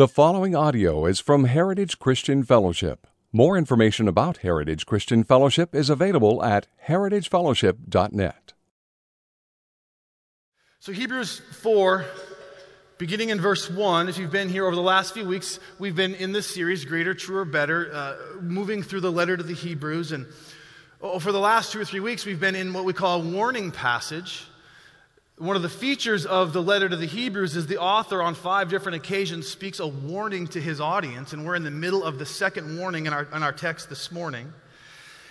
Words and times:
The 0.00 0.08
following 0.08 0.56
audio 0.56 1.04
is 1.04 1.20
from 1.20 1.44
Heritage 1.44 1.98
Christian 1.98 2.42
Fellowship. 2.42 3.06
More 3.34 3.58
information 3.58 4.08
about 4.08 4.38
Heritage 4.38 4.86
Christian 4.86 5.24
Fellowship 5.24 5.74
is 5.74 5.90
available 5.90 6.42
at 6.42 6.68
heritagefellowship.net. 6.86 8.54
So, 10.78 10.92
Hebrews 10.92 11.42
4, 11.60 12.06
beginning 12.96 13.28
in 13.28 13.42
verse 13.42 13.68
1, 13.68 14.08
if 14.08 14.16
you've 14.16 14.32
been 14.32 14.48
here 14.48 14.64
over 14.64 14.74
the 14.74 14.80
last 14.80 15.12
few 15.12 15.26
weeks, 15.26 15.60
we've 15.78 15.94
been 15.94 16.14
in 16.14 16.32
this 16.32 16.46
series, 16.46 16.86
Greater, 16.86 17.12
Truer, 17.12 17.44
Better, 17.44 17.90
uh, 17.92 18.16
moving 18.40 18.82
through 18.82 19.02
the 19.02 19.12
letter 19.12 19.36
to 19.36 19.42
the 19.42 19.52
Hebrews. 19.52 20.12
And 20.12 20.24
oh, 21.02 21.18
for 21.18 21.30
the 21.30 21.38
last 21.38 21.72
two 21.72 21.80
or 21.82 21.84
three 21.84 22.00
weeks, 22.00 22.24
we've 22.24 22.40
been 22.40 22.54
in 22.54 22.72
what 22.72 22.86
we 22.86 22.94
call 22.94 23.20
a 23.20 23.22
warning 23.22 23.70
passage. 23.70 24.46
One 25.40 25.56
of 25.56 25.62
the 25.62 25.70
features 25.70 26.26
of 26.26 26.52
the 26.52 26.62
letter 26.62 26.86
to 26.86 26.96
the 26.96 27.06
Hebrews 27.06 27.56
is 27.56 27.66
the 27.66 27.78
author, 27.78 28.20
on 28.20 28.34
five 28.34 28.68
different 28.68 28.96
occasions, 28.96 29.48
speaks 29.48 29.80
a 29.80 29.86
warning 29.86 30.46
to 30.48 30.60
his 30.60 30.82
audience, 30.82 31.32
and 31.32 31.46
we're 31.46 31.54
in 31.54 31.62
the 31.62 31.70
middle 31.70 32.04
of 32.04 32.18
the 32.18 32.26
second 32.26 32.78
warning 32.78 33.06
in 33.06 33.14
our, 33.14 33.26
in 33.34 33.42
our 33.42 33.50
text 33.50 33.88
this 33.88 34.12
morning. 34.12 34.52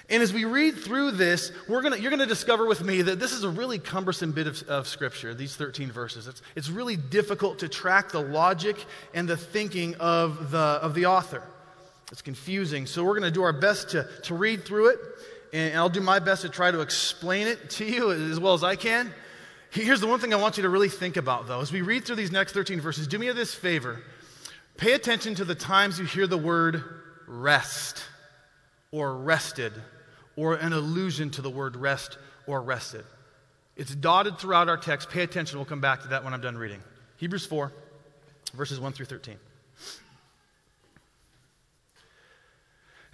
And 0.09 0.23
as 0.23 0.33
we 0.33 0.45
read 0.45 0.79
through 0.79 1.11
this, 1.11 1.51
we're 1.67 1.83
gonna, 1.83 1.97
you're 1.97 2.09
going 2.09 2.21
to 2.21 2.25
discover 2.25 2.65
with 2.65 2.83
me 2.83 3.03
that 3.03 3.19
this 3.19 3.33
is 3.33 3.43
a 3.43 3.49
really 3.49 3.77
cumbersome 3.77 4.31
bit 4.31 4.47
of, 4.47 4.63
of 4.63 4.87
Scripture, 4.87 5.35
these 5.35 5.55
13 5.55 5.91
verses. 5.91 6.27
It's, 6.27 6.41
it's 6.55 6.71
really 6.71 6.95
difficult 6.95 7.59
to 7.59 7.69
track 7.69 8.11
the 8.11 8.19
logic 8.19 8.83
and 9.13 9.29
the 9.29 9.37
thinking 9.37 9.93
of 9.97 10.49
the, 10.49 10.57
of 10.57 10.95
the 10.95 11.05
author. 11.05 11.43
It's 12.11 12.23
confusing. 12.23 12.87
So 12.87 13.03
we're 13.03 13.19
going 13.19 13.31
to 13.31 13.31
do 13.31 13.43
our 13.43 13.53
best 13.53 13.89
to, 13.89 14.07
to 14.23 14.33
read 14.33 14.65
through 14.65 14.87
it, 14.87 14.99
and 15.53 15.77
I'll 15.77 15.87
do 15.87 16.01
my 16.01 16.17
best 16.17 16.41
to 16.41 16.49
try 16.49 16.71
to 16.71 16.79
explain 16.79 17.45
it 17.45 17.69
to 17.69 17.85
you 17.85 18.11
as 18.11 18.39
well 18.39 18.55
as 18.55 18.63
I 18.63 18.75
can. 18.75 19.13
Here's 19.71 20.01
the 20.01 20.07
one 20.07 20.19
thing 20.19 20.33
I 20.33 20.37
want 20.37 20.57
you 20.57 20.63
to 20.63 20.69
really 20.69 20.89
think 20.89 21.15
about, 21.15 21.47
though. 21.47 21.61
As 21.61 21.71
we 21.71 21.81
read 21.81 22.05
through 22.05 22.15
these 22.15 22.31
next 22.31 22.53
13 22.53 22.81
verses, 22.81 23.07
do 23.07 23.19
me 23.19 23.31
this 23.31 23.53
favor. 23.53 24.01
Pay 24.77 24.93
attention 24.93 25.35
to 25.35 25.45
the 25.45 25.55
times 25.55 25.99
you 25.99 26.05
hear 26.05 26.25
the 26.25 26.37
word 26.37 26.83
rest 27.27 28.03
or 28.91 29.15
rested 29.15 29.73
or 30.35 30.55
an 30.55 30.73
allusion 30.73 31.29
to 31.31 31.41
the 31.41 31.49
word 31.49 31.75
rest 31.75 32.17
or 32.47 32.61
rested. 32.61 33.05
It's 33.75 33.93
dotted 33.93 34.39
throughout 34.39 34.69
our 34.69 34.77
text. 34.77 35.09
Pay 35.09 35.21
attention. 35.21 35.59
We'll 35.59 35.65
come 35.65 35.81
back 35.81 36.01
to 36.01 36.07
that 36.09 36.23
when 36.23 36.33
I'm 36.33 36.41
done 36.41 36.57
reading. 36.57 36.81
Hebrews 37.17 37.45
4, 37.45 37.71
verses 38.53 38.79
1 38.79 38.93
through 38.93 39.05
13. 39.05 39.35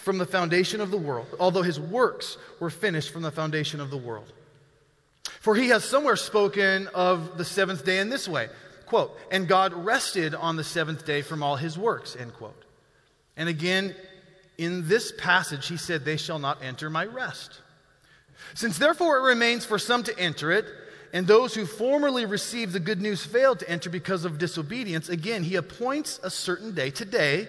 from 0.00 0.18
the 0.18 0.26
foundation 0.26 0.80
of 0.80 0.90
the 0.90 0.96
world, 0.96 1.28
although 1.38 1.62
his 1.62 1.78
works 1.78 2.36
were 2.58 2.70
finished 2.70 3.12
from 3.12 3.22
the 3.22 3.30
foundation 3.30 3.80
of 3.80 3.90
the 3.90 3.96
world. 3.96 4.32
For 5.40 5.54
he 5.54 5.68
has 5.68 5.84
somewhere 5.84 6.16
spoken 6.16 6.88
of 6.88 7.38
the 7.38 7.44
seventh 7.44 7.84
day 7.84 7.98
in 7.98 8.08
this 8.10 8.28
way 8.28 8.48
quote, 8.86 9.16
and 9.30 9.46
God 9.46 9.72
rested 9.72 10.34
on 10.34 10.56
the 10.56 10.64
seventh 10.64 11.06
day 11.06 11.22
from 11.22 11.44
all 11.44 11.54
his 11.54 11.78
works, 11.78 12.16
end 12.16 12.34
quote. 12.34 12.64
And 13.36 13.48
again, 13.48 13.94
in 14.58 14.88
this 14.88 15.12
passage, 15.16 15.68
he 15.68 15.76
said, 15.76 16.04
They 16.04 16.16
shall 16.16 16.40
not 16.40 16.60
enter 16.60 16.90
my 16.90 17.06
rest. 17.06 17.60
Since 18.54 18.78
therefore 18.78 19.18
it 19.18 19.22
remains 19.22 19.64
for 19.64 19.78
some 19.78 20.02
to 20.02 20.18
enter 20.18 20.50
it, 20.50 20.66
and 21.12 21.26
those 21.26 21.54
who 21.54 21.66
formerly 21.66 22.26
received 22.26 22.72
the 22.72 22.80
good 22.80 23.00
news 23.00 23.24
failed 23.24 23.60
to 23.60 23.70
enter 23.70 23.90
because 23.90 24.24
of 24.24 24.38
disobedience, 24.38 25.08
again, 25.08 25.44
he 25.44 25.54
appoints 25.56 26.18
a 26.22 26.30
certain 26.30 26.74
day, 26.74 26.90
today, 26.90 27.48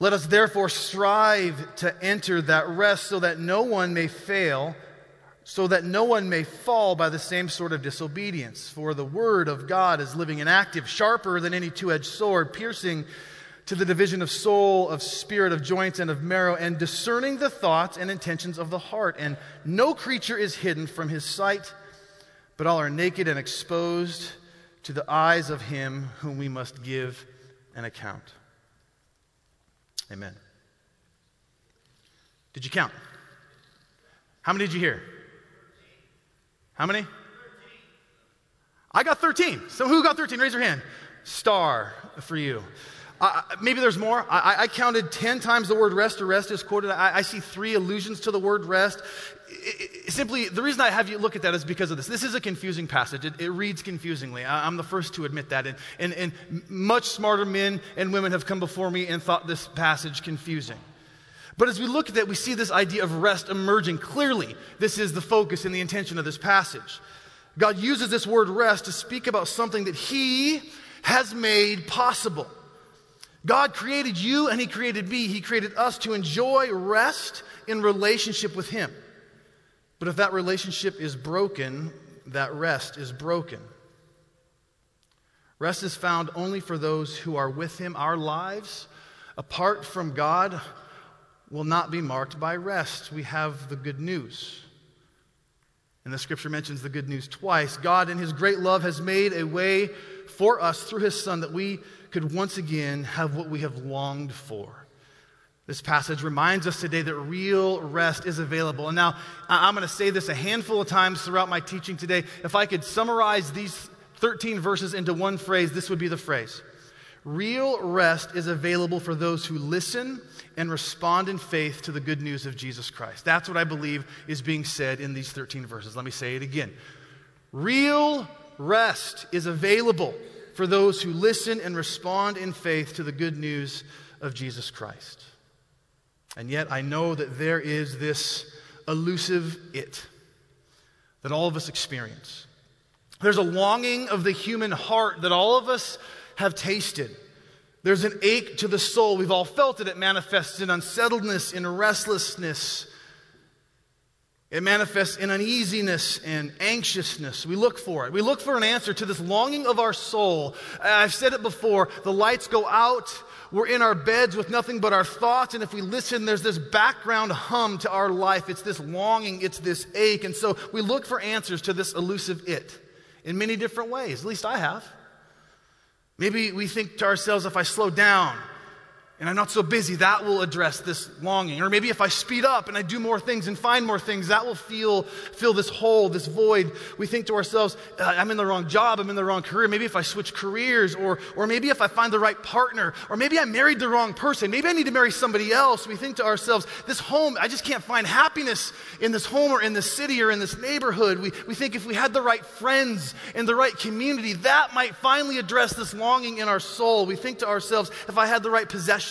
Let 0.00 0.12
us 0.12 0.26
therefore 0.26 0.68
strive 0.68 1.74
to 1.76 2.02
enter 2.02 2.40
that 2.42 2.68
rest 2.68 3.04
so 3.04 3.18
that 3.20 3.40
no 3.40 3.62
one 3.62 3.94
may 3.94 4.06
fail, 4.06 4.76
so 5.42 5.66
that 5.66 5.82
no 5.82 6.04
one 6.04 6.28
may 6.28 6.44
fall 6.44 6.94
by 6.94 7.08
the 7.08 7.18
same 7.18 7.48
sort 7.48 7.72
of 7.72 7.82
disobedience. 7.82 8.68
For 8.68 8.94
the 8.94 9.04
word 9.04 9.48
of 9.48 9.66
God 9.66 10.00
is 10.00 10.14
living 10.14 10.40
and 10.40 10.48
active, 10.48 10.88
sharper 10.88 11.40
than 11.40 11.52
any 11.52 11.70
two 11.70 11.90
edged 11.90 12.06
sword, 12.06 12.52
piercing 12.52 13.06
to 13.66 13.74
the 13.74 13.84
division 13.84 14.22
of 14.22 14.30
soul, 14.30 14.88
of 14.88 15.02
spirit, 15.02 15.52
of 15.52 15.62
joints, 15.62 15.98
and 15.98 16.10
of 16.10 16.22
marrow, 16.22 16.54
and 16.54 16.78
discerning 16.78 17.38
the 17.38 17.50
thoughts 17.50 17.96
and 17.96 18.08
intentions 18.10 18.56
of 18.56 18.70
the 18.70 18.78
heart. 18.78 19.16
And 19.18 19.36
no 19.64 19.94
creature 19.94 20.38
is 20.38 20.54
hidden 20.54 20.86
from 20.86 21.08
his 21.08 21.24
sight, 21.24 21.74
but 22.56 22.68
all 22.68 22.80
are 22.80 22.88
naked 22.88 23.26
and 23.26 23.38
exposed 23.38 24.30
to 24.84 24.92
the 24.92 25.04
eyes 25.10 25.50
of 25.50 25.60
him 25.60 26.04
whom 26.20 26.38
we 26.38 26.48
must 26.48 26.82
give 26.82 27.26
an 27.74 27.84
account. 27.84 28.22
Amen. 30.10 30.34
Did 32.52 32.64
you 32.64 32.70
count? 32.70 32.92
How 34.42 34.52
many 34.52 34.66
did 34.66 34.74
you 34.74 34.80
hear? 34.80 35.02
How 36.74 36.86
many? 36.86 37.02
13. 37.02 37.10
I 38.92 39.02
got 39.02 39.18
13. 39.18 39.68
So 39.68 39.86
who 39.86 40.02
got 40.02 40.16
13? 40.16 40.38
Raise 40.38 40.52
your 40.52 40.62
hand. 40.62 40.80
Star 41.24 41.92
for 42.20 42.36
you. 42.36 42.62
Maybe 43.60 43.80
there's 43.80 43.98
more. 43.98 44.24
I, 44.30 44.56
I, 44.60 44.66
counted 44.68 45.10
10 45.10 45.40
times 45.40 45.66
the 45.66 45.74
word 45.74 45.92
rest 45.92 46.20
or 46.20 46.26
rest 46.26 46.52
is 46.52 46.62
quoted. 46.62 46.90
I, 46.90 47.16
I 47.16 47.22
see 47.22 47.40
three 47.40 47.74
allusions 47.74 48.20
to 48.20 48.30
the 48.30 48.38
word 48.38 48.64
rest. 48.64 49.02
It, 49.48 50.06
it, 50.06 50.12
simply, 50.12 50.48
the 50.48 50.62
reason 50.62 50.80
I 50.80 50.90
have 50.90 51.08
you 51.08 51.18
look 51.18 51.34
at 51.34 51.42
that 51.42 51.52
is 51.52 51.64
because 51.64 51.90
of 51.90 51.96
this. 51.96 52.06
This 52.06 52.22
is 52.22 52.36
a 52.36 52.40
confusing 52.40 52.86
passage. 52.86 53.24
It, 53.24 53.40
it 53.40 53.50
reads 53.50 53.82
confusingly. 53.82 54.44
I, 54.44 54.68
am 54.68 54.76
the 54.76 54.84
first 54.84 55.14
to 55.14 55.24
admit 55.24 55.48
that. 55.48 55.66
And, 55.66 55.76
and, 55.98 56.12
and 56.12 56.32
much 56.68 57.06
smarter 57.06 57.44
men 57.44 57.80
and 57.96 58.12
women 58.12 58.30
have 58.30 58.46
come 58.46 58.60
before 58.60 58.88
me 58.88 59.08
and 59.08 59.20
thought 59.20 59.48
this 59.48 59.66
passage 59.66 60.22
confusing. 60.22 60.78
But 61.56 61.68
as 61.68 61.80
we 61.80 61.88
look 61.88 62.08
at 62.08 62.14
that, 62.14 62.28
we 62.28 62.36
see 62.36 62.54
this 62.54 62.70
idea 62.70 63.02
of 63.02 63.20
rest 63.20 63.48
emerging 63.48 63.98
clearly. 63.98 64.54
This 64.78 64.96
is 64.96 65.12
the 65.12 65.20
focus 65.20 65.64
and 65.64 65.74
the 65.74 65.80
intention 65.80 66.18
of 66.18 66.24
this 66.24 66.38
passage. 66.38 67.00
God 67.58 67.78
uses 67.78 68.10
this 68.10 68.28
word 68.28 68.48
rest 68.48 68.84
to 68.84 68.92
speak 68.92 69.26
about 69.26 69.48
something 69.48 69.84
that 69.84 69.96
He 69.96 70.62
has 71.02 71.34
made 71.34 71.88
possible. 71.88 72.46
God 73.48 73.72
created 73.72 74.18
you 74.18 74.48
and 74.48 74.60
He 74.60 74.66
created 74.66 75.08
me. 75.08 75.26
He 75.26 75.40
created 75.40 75.74
us 75.74 75.96
to 75.98 76.12
enjoy 76.12 76.70
rest 76.70 77.42
in 77.66 77.80
relationship 77.80 78.54
with 78.54 78.68
Him. 78.68 78.92
But 79.98 80.08
if 80.08 80.16
that 80.16 80.34
relationship 80.34 81.00
is 81.00 81.16
broken, 81.16 81.90
that 82.26 82.52
rest 82.52 82.98
is 82.98 83.10
broken. 83.10 83.58
Rest 85.58 85.82
is 85.82 85.94
found 85.94 86.28
only 86.36 86.60
for 86.60 86.76
those 86.76 87.16
who 87.16 87.36
are 87.36 87.48
with 87.48 87.78
Him. 87.78 87.96
Our 87.96 88.18
lives, 88.18 88.86
apart 89.38 89.82
from 89.82 90.12
God, 90.12 90.60
will 91.50 91.64
not 91.64 91.90
be 91.90 92.02
marked 92.02 92.38
by 92.38 92.54
rest. 92.56 93.10
We 93.10 93.22
have 93.22 93.70
the 93.70 93.76
good 93.76 93.98
news. 93.98 94.60
And 96.04 96.12
the 96.12 96.18
scripture 96.18 96.50
mentions 96.50 96.82
the 96.82 96.90
good 96.90 97.08
news 97.08 97.26
twice. 97.26 97.78
God, 97.78 98.10
in 98.10 98.18
His 98.18 98.34
great 98.34 98.58
love, 98.58 98.82
has 98.82 99.00
made 99.00 99.32
a 99.32 99.44
way 99.44 99.88
for 100.36 100.60
us 100.60 100.82
through 100.82 101.00
His 101.00 101.20
Son 101.20 101.40
that 101.40 101.52
we 101.52 101.78
could 102.10 102.32
once 102.32 102.58
again 102.58 103.04
have 103.04 103.36
what 103.36 103.48
we 103.48 103.60
have 103.60 103.76
longed 103.78 104.32
for. 104.32 104.86
This 105.66 105.82
passage 105.82 106.22
reminds 106.22 106.66
us 106.66 106.80
today 106.80 107.02
that 107.02 107.14
real 107.14 107.82
rest 107.82 108.24
is 108.24 108.38
available. 108.38 108.88
And 108.88 108.96
now, 108.96 109.16
I'm 109.50 109.74
going 109.74 109.86
to 109.86 109.92
say 109.92 110.08
this 110.08 110.30
a 110.30 110.34
handful 110.34 110.80
of 110.80 110.88
times 110.88 111.20
throughout 111.20 111.50
my 111.50 111.60
teaching 111.60 111.98
today. 111.98 112.24
If 112.42 112.54
I 112.54 112.64
could 112.64 112.82
summarize 112.82 113.52
these 113.52 113.90
13 114.16 114.60
verses 114.60 114.94
into 114.94 115.12
one 115.12 115.36
phrase, 115.36 115.70
this 115.70 115.90
would 115.90 115.98
be 115.98 116.08
the 116.08 116.16
phrase 116.16 116.62
Real 117.24 117.82
rest 117.82 118.34
is 118.34 118.46
available 118.46 118.98
for 118.98 119.14
those 119.14 119.44
who 119.44 119.58
listen 119.58 120.22
and 120.56 120.70
respond 120.70 121.28
in 121.28 121.36
faith 121.36 121.82
to 121.82 121.92
the 121.92 122.00
good 122.00 122.22
news 122.22 122.46
of 122.46 122.56
Jesus 122.56 122.88
Christ. 122.88 123.26
That's 123.26 123.46
what 123.46 123.58
I 123.58 123.64
believe 123.64 124.06
is 124.26 124.40
being 124.40 124.64
said 124.64 125.00
in 125.00 125.12
these 125.12 125.30
13 125.32 125.66
verses. 125.66 125.94
Let 125.94 126.06
me 126.06 126.10
say 126.10 126.36
it 126.36 126.42
again. 126.42 126.72
Real 127.52 128.26
rest 128.56 129.26
is 129.32 129.44
available 129.44 130.14
for 130.58 130.66
those 130.66 131.00
who 131.00 131.12
listen 131.12 131.60
and 131.60 131.76
respond 131.76 132.36
in 132.36 132.52
faith 132.52 132.94
to 132.94 133.04
the 133.04 133.12
good 133.12 133.38
news 133.38 133.84
of 134.20 134.34
Jesus 134.34 134.72
Christ. 134.72 135.22
And 136.36 136.50
yet, 136.50 136.72
I 136.72 136.80
know 136.80 137.14
that 137.14 137.38
there 137.38 137.60
is 137.60 138.00
this 138.00 138.44
elusive 138.88 139.56
it 139.72 140.04
that 141.22 141.30
all 141.30 141.46
of 141.46 141.54
us 141.54 141.68
experience. 141.68 142.48
There's 143.20 143.36
a 143.36 143.42
longing 143.42 144.08
of 144.08 144.24
the 144.24 144.32
human 144.32 144.72
heart 144.72 145.22
that 145.22 145.30
all 145.30 145.58
of 145.58 145.68
us 145.68 145.96
have 146.34 146.56
tasted. 146.56 147.14
There's 147.84 148.02
an 148.02 148.18
ache 148.20 148.56
to 148.56 148.66
the 148.66 148.80
soul. 148.80 149.16
We've 149.16 149.30
all 149.30 149.44
felt 149.44 149.78
it. 149.80 149.86
It 149.86 149.96
manifests 149.96 150.60
in 150.60 150.70
unsettledness, 150.70 151.52
in 151.52 151.64
restlessness. 151.68 152.87
It 154.50 154.62
manifests 154.62 155.18
in 155.18 155.30
uneasiness 155.30 156.20
and 156.24 156.52
anxiousness. 156.58 157.44
We 157.44 157.54
look 157.54 157.78
for 157.78 158.06
it. 158.06 158.14
We 158.14 158.22
look 158.22 158.40
for 158.40 158.56
an 158.56 158.62
answer 158.62 158.94
to 158.94 159.04
this 159.04 159.20
longing 159.20 159.66
of 159.66 159.78
our 159.78 159.92
soul. 159.92 160.54
I've 160.82 161.12
said 161.12 161.34
it 161.34 161.42
before 161.42 161.90
the 162.02 162.12
lights 162.12 162.46
go 162.46 162.66
out. 162.66 163.22
We're 163.52 163.66
in 163.66 163.82
our 163.82 163.94
beds 163.94 164.36
with 164.36 164.48
nothing 164.48 164.80
but 164.80 164.94
our 164.94 165.04
thoughts. 165.04 165.52
And 165.52 165.62
if 165.62 165.74
we 165.74 165.82
listen, 165.82 166.24
there's 166.24 166.42
this 166.42 166.56
background 166.56 167.30
hum 167.30 167.76
to 167.78 167.90
our 167.90 168.08
life. 168.08 168.48
It's 168.48 168.62
this 168.62 168.80
longing, 168.80 169.42
it's 169.42 169.58
this 169.58 169.86
ache. 169.94 170.24
And 170.24 170.34
so 170.34 170.56
we 170.72 170.80
look 170.80 171.04
for 171.04 171.20
answers 171.20 171.60
to 171.62 171.74
this 171.74 171.92
elusive 171.92 172.48
it 172.48 172.78
in 173.24 173.36
many 173.36 173.56
different 173.56 173.90
ways. 173.90 174.20
At 174.20 174.26
least 174.26 174.46
I 174.46 174.56
have. 174.56 174.82
Maybe 176.16 176.52
we 176.52 176.66
think 176.66 176.96
to 176.98 177.04
ourselves, 177.04 177.44
if 177.44 177.56
I 177.56 177.64
slow 177.64 177.90
down, 177.90 178.34
and 179.20 179.28
I'm 179.28 179.34
not 179.34 179.50
so 179.50 179.64
busy, 179.64 179.96
that 179.96 180.24
will 180.24 180.42
address 180.42 180.78
this 180.78 181.10
longing. 181.20 181.60
Or 181.60 181.68
maybe 181.68 181.88
if 181.88 182.00
I 182.00 182.06
speed 182.06 182.44
up 182.44 182.68
and 182.68 182.78
I 182.78 182.82
do 182.82 183.00
more 183.00 183.18
things 183.18 183.48
and 183.48 183.58
find 183.58 183.84
more 183.84 183.98
things, 183.98 184.28
that 184.28 184.46
will 184.46 184.54
feel, 184.54 185.02
fill 185.02 185.52
this 185.52 185.68
hole, 185.68 186.08
this 186.08 186.28
void. 186.28 186.70
We 186.98 187.08
think 187.08 187.26
to 187.26 187.34
ourselves, 187.34 187.76
uh, 187.98 188.04
I'm 188.04 188.30
in 188.30 188.36
the 188.36 188.46
wrong 188.46 188.68
job, 188.68 189.00
I'm 189.00 189.10
in 189.10 189.16
the 189.16 189.24
wrong 189.24 189.42
career. 189.42 189.66
Maybe 189.66 189.84
if 189.84 189.96
I 189.96 190.02
switch 190.02 190.34
careers, 190.34 190.94
or, 190.94 191.18
or 191.34 191.48
maybe 191.48 191.68
if 191.68 191.82
I 191.82 191.88
find 191.88 192.12
the 192.12 192.20
right 192.20 192.40
partner, 192.44 192.94
or 193.10 193.16
maybe 193.16 193.40
I 193.40 193.44
married 193.44 193.80
the 193.80 193.88
wrong 193.88 194.14
person, 194.14 194.52
maybe 194.52 194.68
I 194.68 194.72
need 194.72 194.86
to 194.86 194.92
marry 194.92 195.10
somebody 195.10 195.52
else. 195.52 195.88
We 195.88 195.96
think 195.96 196.18
to 196.18 196.24
ourselves, 196.24 196.68
this 196.86 197.00
home, 197.00 197.36
I 197.40 197.48
just 197.48 197.64
can't 197.64 197.82
find 197.82 198.06
happiness 198.06 198.72
in 199.00 199.10
this 199.10 199.26
home 199.26 199.50
or 199.50 199.60
in 199.60 199.72
this 199.72 199.90
city 199.90 200.22
or 200.22 200.30
in 200.30 200.38
this 200.38 200.56
neighborhood. 200.58 201.18
We, 201.18 201.32
we 201.48 201.56
think 201.56 201.74
if 201.74 201.86
we 201.86 201.94
had 201.94 202.12
the 202.12 202.22
right 202.22 202.46
friends 202.46 203.16
in 203.34 203.46
the 203.46 203.56
right 203.56 203.76
community, 203.76 204.34
that 204.34 204.74
might 204.74 204.94
finally 204.94 205.38
address 205.38 205.74
this 205.74 205.92
longing 205.92 206.38
in 206.38 206.46
our 206.46 206.60
soul. 206.60 207.04
We 207.04 207.16
think 207.16 207.40
to 207.40 207.48
ourselves, 207.48 207.90
if 208.06 208.16
I 208.16 208.26
had 208.26 208.44
the 208.44 208.50
right 208.50 208.68
possession, 208.68 209.07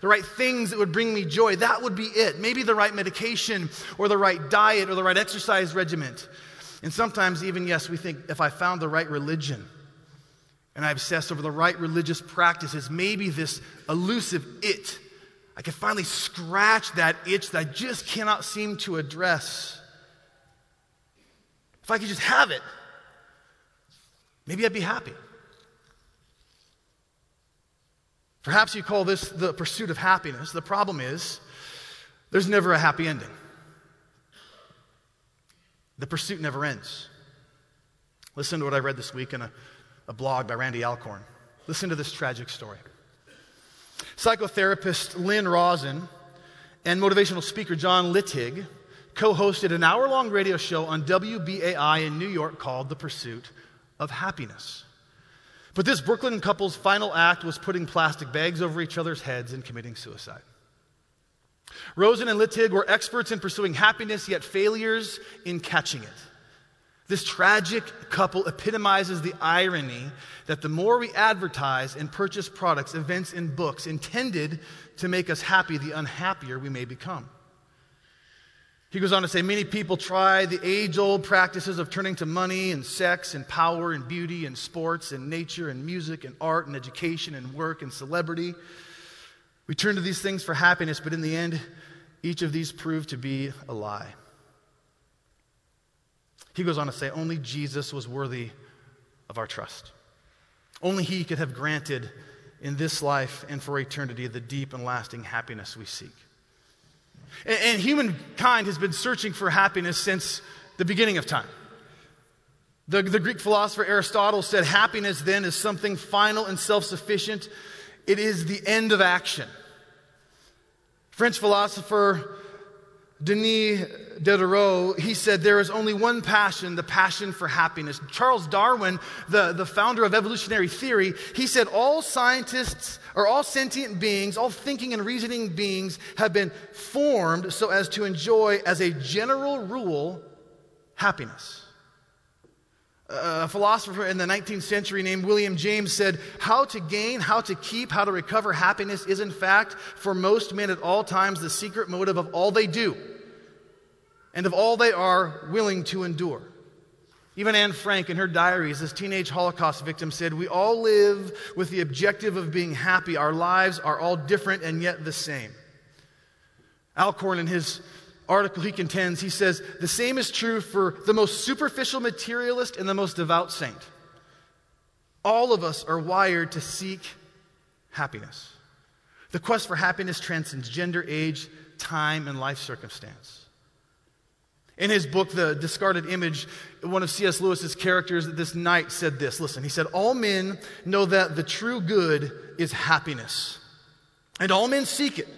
the 0.00 0.08
right 0.08 0.24
things 0.24 0.70
that 0.70 0.78
would 0.78 0.92
bring 0.92 1.12
me 1.12 1.24
joy. 1.24 1.56
That 1.56 1.82
would 1.82 1.94
be 1.94 2.04
it. 2.04 2.38
Maybe 2.38 2.62
the 2.62 2.74
right 2.74 2.94
medication 2.94 3.68
or 3.98 4.08
the 4.08 4.18
right 4.18 4.50
diet 4.50 4.88
or 4.88 4.94
the 4.94 5.04
right 5.04 5.16
exercise 5.16 5.74
regimen. 5.74 6.14
And 6.82 6.92
sometimes, 6.92 7.42
even, 7.42 7.66
yes, 7.66 7.88
we 7.88 7.96
think 7.96 8.18
if 8.28 8.40
I 8.40 8.50
found 8.50 8.80
the 8.80 8.88
right 8.88 9.08
religion 9.08 9.64
and 10.74 10.84
I 10.84 10.90
obsess 10.90 11.32
over 11.32 11.42
the 11.42 11.50
right 11.50 11.78
religious 11.78 12.20
practices, 12.20 12.90
maybe 12.90 13.30
this 13.30 13.60
elusive 13.88 14.44
it, 14.62 14.98
I 15.56 15.62
could 15.62 15.74
finally 15.74 16.04
scratch 16.04 16.92
that 16.92 17.16
itch 17.26 17.50
that 17.50 17.58
I 17.58 17.64
just 17.64 18.06
cannot 18.06 18.44
seem 18.44 18.76
to 18.78 18.96
address. 18.96 19.80
If 21.82 21.90
I 21.90 21.98
could 21.98 22.08
just 22.08 22.20
have 22.20 22.50
it, 22.50 22.62
maybe 24.46 24.66
I'd 24.66 24.72
be 24.72 24.80
happy. 24.80 25.12
Perhaps 28.46 28.76
you 28.76 28.84
call 28.84 29.04
this 29.04 29.28
the 29.28 29.52
pursuit 29.52 29.90
of 29.90 29.98
happiness. 29.98 30.52
The 30.52 30.62
problem 30.62 31.00
is, 31.00 31.40
there's 32.30 32.48
never 32.48 32.72
a 32.72 32.78
happy 32.78 33.08
ending. 33.08 33.28
The 35.98 36.06
pursuit 36.06 36.40
never 36.40 36.64
ends. 36.64 37.08
Listen 38.36 38.60
to 38.60 38.64
what 38.64 38.72
I 38.72 38.78
read 38.78 38.96
this 38.96 39.12
week 39.12 39.32
in 39.32 39.42
a, 39.42 39.50
a 40.06 40.12
blog 40.12 40.46
by 40.46 40.54
Randy 40.54 40.84
Alcorn. 40.84 41.22
Listen 41.66 41.88
to 41.88 41.96
this 41.96 42.12
tragic 42.12 42.48
story. 42.48 42.78
Psychotherapist 44.16 45.18
Lynn 45.18 45.48
Rosen 45.48 46.08
and 46.84 47.02
motivational 47.02 47.42
speaker 47.42 47.74
John 47.74 48.12
Littig 48.12 48.64
co 49.16 49.34
hosted 49.34 49.72
an 49.72 49.82
hour 49.82 50.08
long 50.08 50.30
radio 50.30 50.56
show 50.56 50.84
on 50.84 51.02
WBAI 51.02 52.06
in 52.06 52.16
New 52.16 52.28
York 52.28 52.60
called 52.60 52.90
The 52.90 52.96
Pursuit 52.96 53.50
of 53.98 54.12
Happiness. 54.12 54.84
But 55.76 55.84
this 55.84 56.00
Brooklyn 56.00 56.40
couple's 56.40 56.74
final 56.74 57.14
act 57.14 57.44
was 57.44 57.58
putting 57.58 57.84
plastic 57.84 58.32
bags 58.32 58.62
over 58.62 58.80
each 58.80 58.96
other's 58.96 59.20
heads 59.20 59.52
and 59.52 59.62
committing 59.62 59.94
suicide. 59.94 60.40
Rosen 61.96 62.28
and 62.28 62.40
Littig 62.40 62.70
were 62.70 62.88
experts 62.88 63.30
in 63.30 63.40
pursuing 63.40 63.74
happiness, 63.74 64.26
yet 64.26 64.42
failures 64.42 65.20
in 65.44 65.60
catching 65.60 66.02
it. 66.02 66.08
This 67.08 67.22
tragic 67.22 67.84
couple 68.08 68.46
epitomizes 68.46 69.20
the 69.20 69.34
irony 69.38 70.10
that 70.46 70.62
the 70.62 70.70
more 70.70 70.98
we 70.98 71.12
advertise 71.12 71.94
and 71.94 72.10
purchase 72.10 72.48
products, 72.48 72.94
events, 72.94 73.34
and 73.34 73.54
books 73.54 73.86
intended 73.86 74.60
to 74.96 75.08
make 75.08 75.28
us 75.28 75.42
happy, 75.42 75.76
the 75.76 75.92
unhappier 75.92 76.58
we 76.58 76.70
may 76.70 76.86
become. 76.86 77.28
He 78.96 79.00
goes 79.00 79.12
on 79.12 79.20
to 79.20 79.28
say 79.28 79.42
many 79.42 79.62
people 79.62 79.98
try 79.98 80.46
the 80.46 80.58
age 80.66 80.96
old 80.96 81.22
practices 81.22 81.78
of 81.78 81.90
turning 81.90 82.14
to 82.14 82.24
money 82.24 82.70
and 82.70 82.82
sex 82.82 83.34
and 83.34 83.46
power 83.46 83.92
and 83.92 84.08
beauty 84.08 84.46
and 84.46 84.56
sports 84.56 85.12
and 85.12 85.28
nature 85.28 85.68
and 85.68 85.84
music 85.84 86.24
and 86.24 86.34
art 86.40 86.66
and 86.66 86.74
education 86.74 87.34
and 87.34 87.52
work 87.52 87.82
and 87.82 87.92
celebrity. 87.92 88.54
We 89.66 89.74
turn 89.74 89.96
to 89.96 90.00
these 90.00 90.22
things 90.22 90.42
for 90.42 90.54
happiness, 90.54 90.98
but 90.98 91.12
in 91.12 91.20
the 91.20 91.36
end, 91.36 91.60
each 92.22 92.40
of 92.40 92.54
these 92.54 92.72
prove 92.72 93.06
to 93.08 93.18
be 93.18 93.52
a 93.68 93.74
lie. 93.74 94.14
He 96.54 96.64
goes 96.64 96.78
on 96.78 96.86
to 96.86 96.92
say 96.94 97.10
only 97.10 97.36
Jesus 97.36 97.92
was 97.92 98.08
worthy 98.08 98.48
of 99.28 99.36
our 99.36 99.46
trust. 99.46 99.92
Only 100.80 101.04
He 101.04 101.22
could 101.22 101.36
have 101.36 101.52
granted 101.52 102.10
in 102.62 102.78
this 102.78 103.02
life 103.02 103.44
and 103.50 103.62
for 103.62 103.78
eternity 103.78 104.26
the 104.26 104.40
deep 104.40 104.72
and 104.72 104.86
lasting 104.86 105.24
happiness 105.24 105.76
we 105.76 105.84
seek. 105.84 106.14
And, 107.44 107.58
and 107.62 107.80
humankind 107.80 108.66
has 108.66 108.78
been 108.78 108.92
searching 108.92 109.32
for 109.32 109.50
happiness 109.50 109.98
since 109.98 110.42
the 110.76 110.84
beginning 110.84 111.18
of 111.18 111.26
time. 111.26 111.46
The, 112.88 113.02
the 113.02 113.20
Greek 113.20 113.40
philosopher 113.40 113.84
Aristotle 113.84 114.42
said 114.42 114.64
happiness 114.64 115.20
then 115.20 115.44
is 115.44 115.54
something 115.54 115.96
final 115.96 116.46
and 116.46 116.58
self 116.58 116.84
sufficient, 116.84 117.48
it 118.06 118.18
is 118.18 118.46
the 118.46 118.60
end 118.66 118.92
of 118.92 119.00
action. 119.00 119.48
French 121.10 121.38
philosopher 121.38 122.35
Denis 123.22 123.86
Diderot, 124.22 124.98
he 124.98 125.14
said, 125.14 125.42
There 125.42 125.60
is 125.60 125.70
only 125.70 125.94
one 125.94 126.22
passion, 126.22 126.76
the 126.76 126.82
passion 126.82 127.32
for 127.32 127.48
happiness. 127.48 128.00
Charles 128.10 128.46
Darwin, 128.46 128.98
the, 129.28 129.52
the 129.52 129.66
founder 129.66 130.04
of 130.04 130.14
evolutionary 130.14 130.68
theory, 130.68 131.14
he 131.34 131.46
said, 131.46 131.68
All 131.68 132.02
scientists 132.02 132.98
or 133.14 133.26
all 133.26 133.42
sentient 133.42 134.00
beings, 134.00 134.36
all 134.36 134.50
thinking 134.50 134.92
and 134.92 135.04
reasoning 135.04 135.48
beings 135.48 135.98
have 136.16 136.32
been 136.32 136.50
formed 136.72 137.52
so 137.52 137.70
as 137.70 137.88
to 137.90 138.04
enjoy, 138.04 138.60
as 138.66 138.80
a 138.80 138.90
general 138.90 139.66
rule, 139.66 140.20
happiness. 140.94 141.62
A 143.08 143.46
philosopher 143.46 144.04
in 144.06 144.18
the 144.18 144.24
19th 144.24 144.62
century 144.62 145.02
named 145.02 145.24
William 145.24 145.56
James 145.56 145.92
said, 145.92 146.18
How 146.40 146.64
to 146.66 146.80
gain, 146.80 147.20
how 147.20 147.40
to 147.42 147.54
keep, 147.54 147.92
how 147.92 148.04
to 148.04 148.12
recover 148.12 148.52
happiness 148.52 149.06
is, 149.06 149.20
in 149.20 149.30
fact, 149.30 149.74
for 149.74 150.12
most 150.12 150.52
men 150.52 150.70
at 150.70 150.82
all 150.82 151.04
times, 151.04 151.40
the 151.40 151.48
secret 151.48 151.88
motive 151.88 152.16
of 152.16 152.34
all 152.34 152.50
they 152.50 152.66
do 152.66 152.96
and 154.36 154.44
of 154.44 154.52
all 154.52 154.76
they 154.76 154.92
are 154.92 155.48
willing 155.50 155.82
to 155.82 156.04
endure. 156.04 156.42
Even 157.36 157.54
Anne 157.54 157.72
Frank, 157.72 158.10
in 158.10 158.18
her 158.18 158.26
diaries, 158.26 158.80
this 158.80 158.92
teenage 158.92 159.30
Holocaust 159.30 159.84
victim, 159.84 160.10
said, 160.10 160.32
We 160.32 160.46
all 160.46 160.82
live 160.82 161.36
with 161.56 161.70
the 161.70 161.80
objective 161.80 162.36
of 162.36 162.52
being 162.52 162.74
happy. 162.74 163.16
Our 163.16 163.32
lives 163.32 163.78
are 163.78 163.98
all 163.98 164.16
different 164.16 164.62
and 164.62 164.82
yet 164.82 165.04
the 165.04 165.12
same. 165.12 165.50
Alcorn, 166.96 167.38
in 167.38 167.46
his 167.46 167.80
article, 168.28 168.62
he 168.62 168.72
contends, 168.72 169.20
he 169.20 169.30
says, 169.30 169.62
The 169.80 169.88
same 169.88 170.18
is 170.18 170.30
true 170.30 170.60
for 170.60 170.98
the 171.06 171.14
most 171.14 171.44
superficial 171.44 172.00
materialist 172.00 172.76
and 172.76 172.88
the 172.88 172.94
most 172.94 173.16
devout 173.16 173.52
saint. 173.52 173.76
All 175.24 175.52
of 175.52 175.64
us 175.64 175.82
are 175.84 175.98
wired 175.98 176.52
to 176.52 176.60
seek 176.60 177.00
happiness. 177.90 178.52
The 179.30 179.40
quest 179.40 179.66
for 179.66 179.76
happiness 179.76 180.20
transcends 180.20 180.68
gender, 180.68 181.04
age, 181.08 181.48
time, 181.78 182.28
and 182.28 182.38
life 182.38 182.58
circumstance. 182.58 183.45
In 184.78 184.90
his 184.90 185.06
book, 185.06 185.30
The 185.30 185.54
Discarded 185.54 186.06
Image, 186.06 186.46
one 186.82 187.02
of 187.02 187.10
C.S. 187.10 187.40
Lewis's 187.40 187.74
characters 187.74 188.28
this 188.28 188.54
night 188.54 188.92
said 188.92 189.18
this 189.18 189.40
Listen, 189.40 189.62
he 189.62 189.70
said, 189.70 189.86
All 189.86 190.14
men 190.14 190.58
know 190.84 191.06
that 191.06 191.34
the 191.34 191.42
true 191.42 191.80
good 191.80 192.32
is 192.58 192.72
happiness, 192.72 193.58
and 194.38 194.52
all 194.52 194.68
men 194.68 194.84
seek 194.84 195.18
it, 195.18 195.28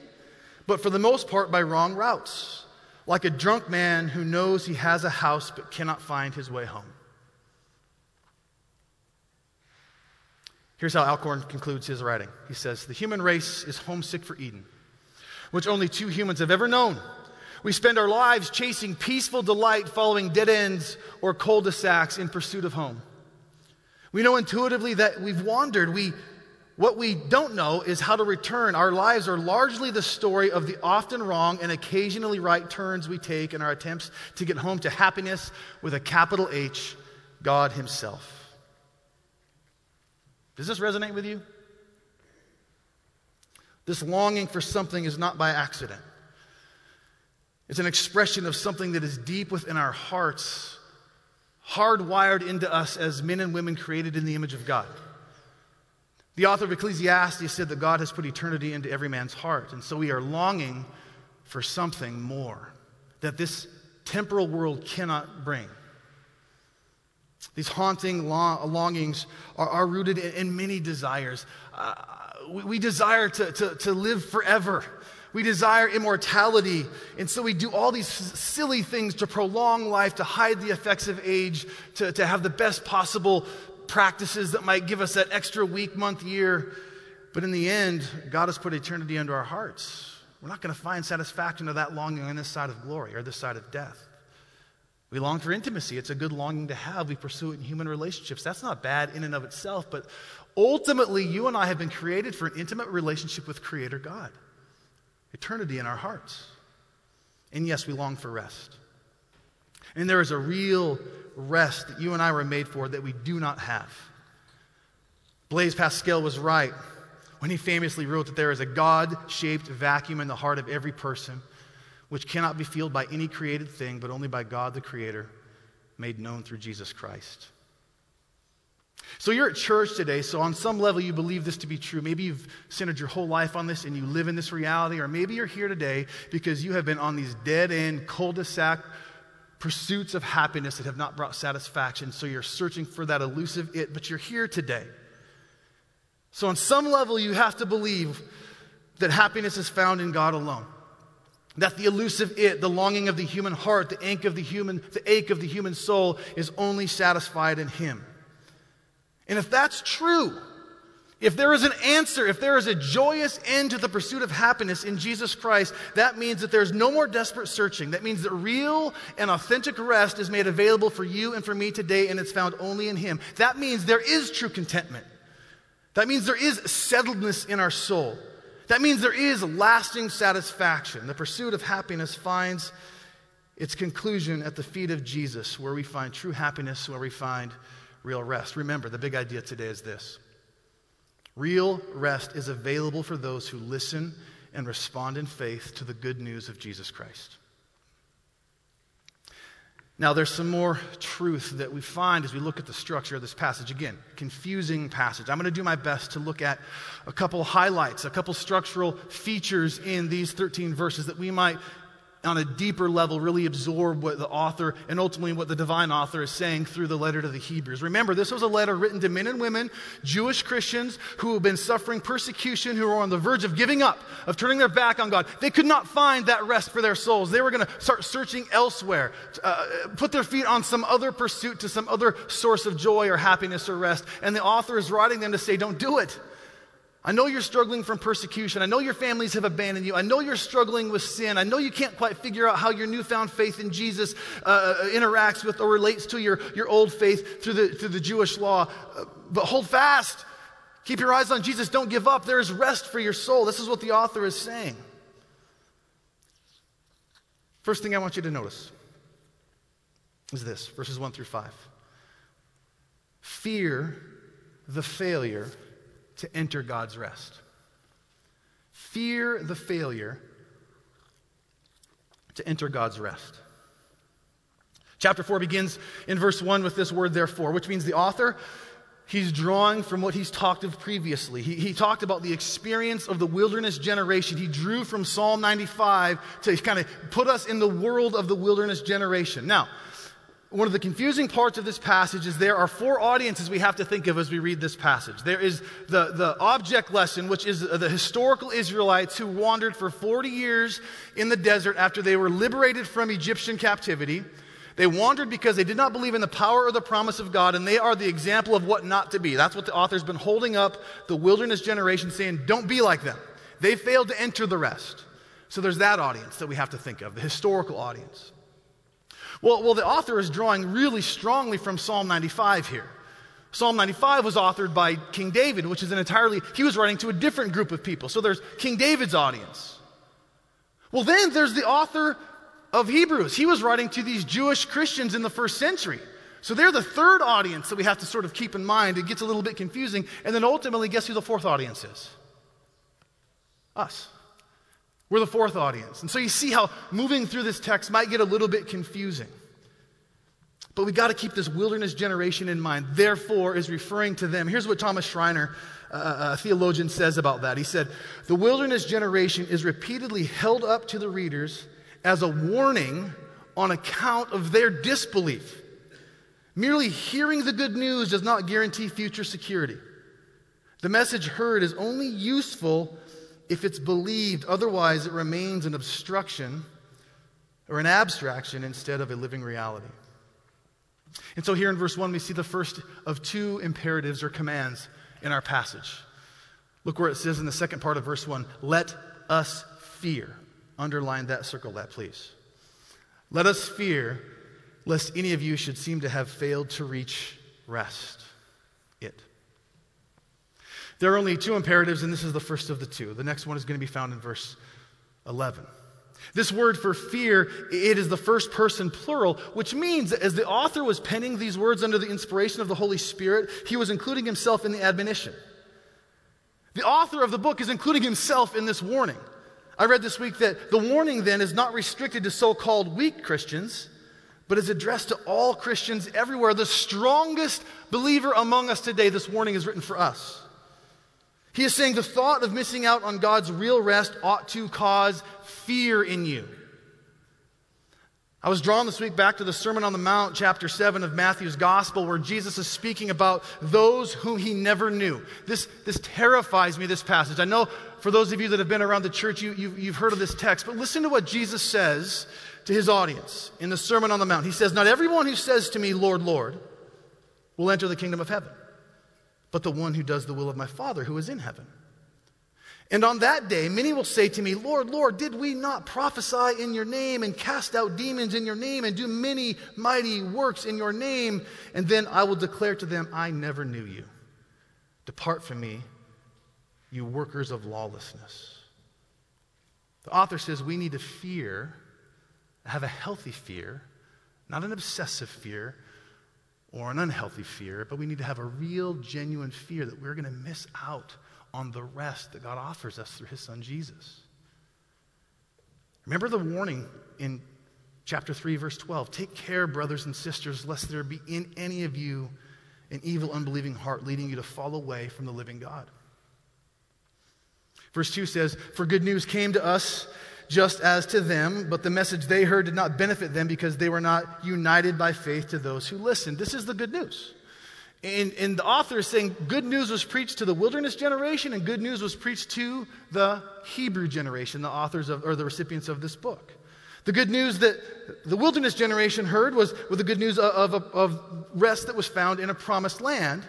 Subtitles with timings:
[0.67, 2.65] but for the most part by wrong routes,
[3.07, 6.65] like a drunk man who knows he has a house but cannot find his way
[6.65, 6.93] home.
[10.79, 12.29] Here's how Alcorn concludes his writing.
[12.49, 14.65] He says, The human race is homesick for Eden,
[15.53, 16.99] which only two humans have ever known
[17.63, 22.29] we spend our lives chasing peaceful delight, following dead ends or cul de sacs in
[22.29, 23.03] pursuit of home.
[24.13, 25.93] We know intuitively that we've wandered.
[25.93, 26.13] We,
[26.77, 28.77] What we don't know is how to return.
[28.77, 33.19] Our lives are largely the story of the often wrong and occasionally right turns we
[33.19, 35.51] take in our attempts to get home to happiness
[35.83, 36.97] with a capital H,
[37.43, 38.55] God Himself.
[40.55, 41.43] Does this resonate with you?
[43.85, 46.01] This longing for something is not by accident.
[47.69, 50.79] It's an expression of something that is deep within our hearts,
[51.67, 54.87] hardwired into us as men and women created in the image of God.
[56.37, 59.73] The author of Ecclesiastes said that God has put eternity into every man's heart.
[59.73, 60.85] And so we are longing
[61.43, 62.73] for something more
[63.21, 63.67] that this
[64.05, 65.67] temporal world cannot bring.
[67.55, 71.45] These haunting longings are, are rooted in, in, many desires.
[71.75, 71.95] Uh,
[72.51, 74.85] we, we, desire to, to, to live forever.
[75.33, 76.87] We desire immortality.
[77.19, 81.09] And so we do all these silly things to prolong life, to hide the effects
[81.09, 81.67] of age,
[81.97, 83.47] to, to have the best possible
[83.87, 86.73] practices that might give us that extra week, month, year.
[87.35, 90.17] But in the end, God has put eternity into our hearts.
[90.41, 93.23] We're not going to find satisfaction of that longing on this side of glory or
[93.23, 94.07] this side of death.
[95.11, 95.97] We long for intimacy.
[95.97, 97.09] It's a good longing to have.
[97.09, 98.43] We pursue it in human relationships.
[98.43, 100.07] That's not bad in and of itself, but
[100.57, 104.31] ultimately, you and I have been created for an intimate relationship with Creator God,
[105.39, 106.47] eternity in our hearts.
[107.53, 108.77] And yes, we long for rest.
[109.97, 110.99] And there is a real
[111.37, 113.93] rest that you and I were made for that we do not have.
[115.49, 116.73] Blaise Pascal was right
[117.39, 120.69] when he famously wrote that there is a God shaped vacuum in the heart of
[120.69, 121.41] every person,
[122.09, 125.31] which cannot be filled by any created thing, but only by God the Creator,
[125.97, 127.47] made known through Jesus Christ.
[129.17, 132.03] So you're at church today, so on some level you believe this to be true.
[132.03, 135.09] Maybe you've centered your whole life on this and you live in this reality, or
[135.09, 138.81] maybe you're here today because you have been on these dead end, cul de sac
[139.59, 142.13] pursuits of happiness that have not brought satisfaction.
[142.13, 144.85] So you're searching for that elusive it, but you're here today.
[146.31, 148.21] So, on some level, you have to believe
[148.99, 150.67] that happiness is found in God alone.
[151.57, 154.83] That the elusive it, the longing of the human heart, the ache of the human,
[154.93, 158.05] the ache of the human soul is only satisfied in Him.
[159.29, 160.39] And if that's true,
[161.21, 164.31] if there is an answer, if there is a joyous end to the pursuit of
[164.31, 167.91] happiness in Jesus Christ, that means that there's no more desperate searching.
[167.91, 171.73] That means that real and authentic rest is made available for you and for me
[171.73, 173.19] today, and it's found only in Him.
[173.37, 175.05] That means there is true contentment.
[175.95, 178.17] That means there is settledness in our soul.
[178.69, 181.09] That means there is lasting satisfaction.
[181.09, 182.71] The pursuit of happiness finds
[183.57, 187.51] its conclusion at the feet of Jesus, where we find true happiness, where we find
[188.03, 188.57] real rest.
[188.57, 190.19] Remember, the big idea today is this
[191.37, 194.13] Real rest is available for those who listen
[194.53, 197.37] and respond in faith to the good news of Jesus Christ.
[200.01, 203.21] Now, there's some more truth that we find as we look at the structure of
[203.21, 203.73] this passage.
[203.73, 205.29] Again, confusing passage.
[205.29, 206.61] I'm going to do my best to look at
[207.07, 211.59] a couple highlights, a couple structural features in these 13 verses that we might
[212.25, 216.23] on a deeper level, really absorb what the author and ultimately what the divine author
[216.23, 217.81] is saying through the letter to the Hebrews.
[217.81, 219.71] Remember, this was a letter written to men and women,
[220.03, 224.01] Jewish Christians who have been suffering persecution, who are on the verge of giving up,
[224.27, 225.27] of turning their back on God.
[225.41, 227.31] They could not find that rest for their souls.
[227.31, 229.13] They were going to start searching elsewhere,
[229.45, 233.17] uh, put their feet on some other pursuit to some other source of joy or
[233.17, 234.05] happiness or rest.
[234.23, 236.19] And the author is writing them to say, don't do it.
[237.09, 238.61] I know you're struggling from persecution.
[238.61, 239.95] I know your families have abandoned you.
[239.95, 241.39] I know you're struggling with sin.
[241.39, 244.85] I know you can't quite figure out how your newfound faith in Jesus uh, uh,
[244.89, 248.69] interacts with or relates to your, your old faith through the, through the Jewish law.
[248.95, 250.27] Uh, but hold fast.
[250.85, 251.71] Keep your eyes on Jesus.
[251.71, 252.27] Don't give up.
[252.27, 253.47] There is rest for your soul.
[253.47, 254.77] This is what the author is saying.
[257.63, 258.71] First thing I want you to notice
[260.35, 261.55] is this verses 1 through 5.
[263.23, 263.97] Fear
[264.69, 265.49] the failure
[266.19, 267.41] to enter God's rest.
[268.73, 270.19] Fear the failure
[272.35, 273.41] to enter God's rest.
[274.99, 278.37] Chapter 4 begins in verse 1 with this word, therefore, which means the author,
[279.07, 281.41] he's drawing from what he's talked of previously.
[281.41, 284.39] He, he talked about the experience of the wilderness generation.
[284.39, 288.35] He drew from Psalm 95 to kind of put us in the world of the
[288.35, 289.47] wilderness generation.
[289.47, 289.69] Now,
[290.51, 293.77] one of the confusing parts of this passage is there are four audiences we have
[293.77, 295.23] to think of as we read this passage.
[295.23, 300.31] There is the, the object lesson, which is the historical Israelites who wandered for 40
[300.31, 300.81] years
[301.17, 304.25] in the desert after they were liberated from Egyptian captivity.
[304.77, 307.55] They wandered because they did not believe in the power or the promise of God,
[307.55, 309.35] and they are the example of what not to be.
[309.35, 310.79] That's what the author's been holding up
[311.09, 313.19] the wilderness generation, saying, Don't be like them.
[313.61, 315.05] They failed to enter the rest.
[315.51, 318.33] So there's that audience that we have to think of, the historical audience.
[319.41, 322.89] Well, well, the author is drawing really strongly from Psalm 95 here.
[323.53, 327.09] Psalm 95 was authored by King David, which is an entirely, he was writing to
[327.09, 328.09] a different group of people.
[328.09, 329.79] So there's King David's audience.
[330.93, 332.17] Well, then there's the author
[332.73, 333.37] of Hebrews.
[333.37, 336.01] He was writing to these Jewish Christians in the first century.
[336.41, 338.99] So they're the third audience that we have to sort of keep in mind.
[338.99, 340.07] It gets a little bit confusing.
[340.25, 342.11] And then ultimately, guess who the fourth audience is?
[343.75, 344.09] Us.
[345.11, 346.03] We're the fourth audience.
[346.03, 349.29] And so you see how moving through this text might get a little bit confusing.
[350.75, 352.87] But we got to keep this wilderness generation in mind.
[352.93, 354.47] Therefore, is referring to them.
[354.47, 355.57] Here's what Thomas Schreiner,
[355.91, 357.59] a theologian, says about that.
[357.59, 357.89] He said,
[358.27, 361.65] The wilderness generation is repeatedly held up to the readers
[362.05, 363.11] as a warning
[363.57, 365.63] on account of their disbelief.
[366.55, 369.79] Merely hearing the good news does not guarantee future security.
[370.81, 372.97] The message heard is only useful
[373.49, 376.65] if it's believed, otherwise, it remains an obstruction
[377.69, 379.87] or an abstraction instead of a living reality.
[381.37, 384.89] And so, here in verse 1, we see the first of two imperatives or commands
[385.23, 385.99] in our passage.
[386.85, 388.95] Look where it says in the second part of verse 1 let
[389.29, 390.37] us fear.
[390.79, 392.31] Underline that, circle that, please.
[393.31, 394.23] Let us fear,
[394.87, 398.23] lest any of you should seem to have failed to reach rest.
[399.01, 399.21] It.
[400.99, 403.15] There are only two imperatives, and this is the first of the two.
[403.15, 404.57] The next one is going to be found in verse
[405.27, 405.65] 11.
[406.35, 410.47] This word for fear, it is the first person plural, which means that as the
[410.47, 414.27] author was penning these words under the inspiration of the Holy Spirit, he was including
[414.27, 415.33] himself in the admonition.
[416.75, 419.17] The author of the book is including himself in this warning.
[419.79, 423.23] I read this week that the warning then is not restricted to so called weak
[423.23, 423.89] Christians,
[424.49, 426.53] but is addressed to all Christians everywhere.
[426.53, 430.43] The strongest believer among us today, this warning is written for us.
[431.59, 435.25] He is saying the thought of missing out on God's real rest ought to cause
[435.43, 436.49] fear in you.
[438.41, 441.15] I was drawn this week back to the Sermon on the Mount, chapter 7 of
[441.15, 445.21] Matthew's Gospel, where Jesus is speaking about those whom he never knew.
[445.49, 447.41] This, this terrifies me, this passage.
[447.41, 447.67] I know
[447.99, 450.21] for those of you that have been around the church, you, you, you've heard of
[450.21, 452.29] this text, but listen to what Jesus says
[452.67, 454.47] to his audience in the Sermon on the Mount.
[454.47, 456.61] He says, Not everyone who says to me, Lord, Lord,
[457.57, 458.49] will enter the kingdom of heaven,
[459.51, 461.67] but the one who does the will of my Father who is in heaven.
[462.91, 466.63] And on that day, many will say to me, Lord, Lord, did we not prophesy
[466.63, 470.65] in your name and cast out demons in your name and do many mighty works
[470.65, 471.45] in your name?
[471.75, 474.05] And then I will declare to them, I never knew you.
[475.05, 475.81] Depart from me,
[476.91, 478.57] you workers of lawlessness.
[480.05, 481.75] The author says we need to fear,
[482.65, 483.83] have a healthy fear,
[484.49, 485.75] not an obsessive fear
[486.73, 490.15] or an unhealthy fear, but we need to have a real, genuine fear that we're
[490.15, 491.17] going to miss out
[491.55, 494.21] on the rest that God offers us through his son Jesus.
[496.05, 496.87] Remember the warning
[497.19, 497.41] in
[498.05, 499.11] chapter 3, verse 12.
[499.11, 502.29] Take care, brothers and sisters, lest there be in any of you
[502.91, 505.87] an evil, unbelieving heart leading you to fall away from the living God.
[507.93, 510.07] Verse 2 says, For good news came to us
[510.49, 513.89] just as to them, but the message they heard did not benefit them because they
[513.89, 516.39] were not united by faith to those who listened.
[516.39, 517.35] This is the good news.
[518.03, 521.65] And, and the author is saying good news was preached to the wilderness generation and
[521.65, 526.01] good news was preached to the Hebrew generation, the authors of, or the recipients of
[526.01, 526.53] this book.
[527.05, 527.77] The good news that
[528.25, 532.07] the wilderness generation heard was, was the good news of, of, of rest that was
[532.07, 533.45] found in a promised land.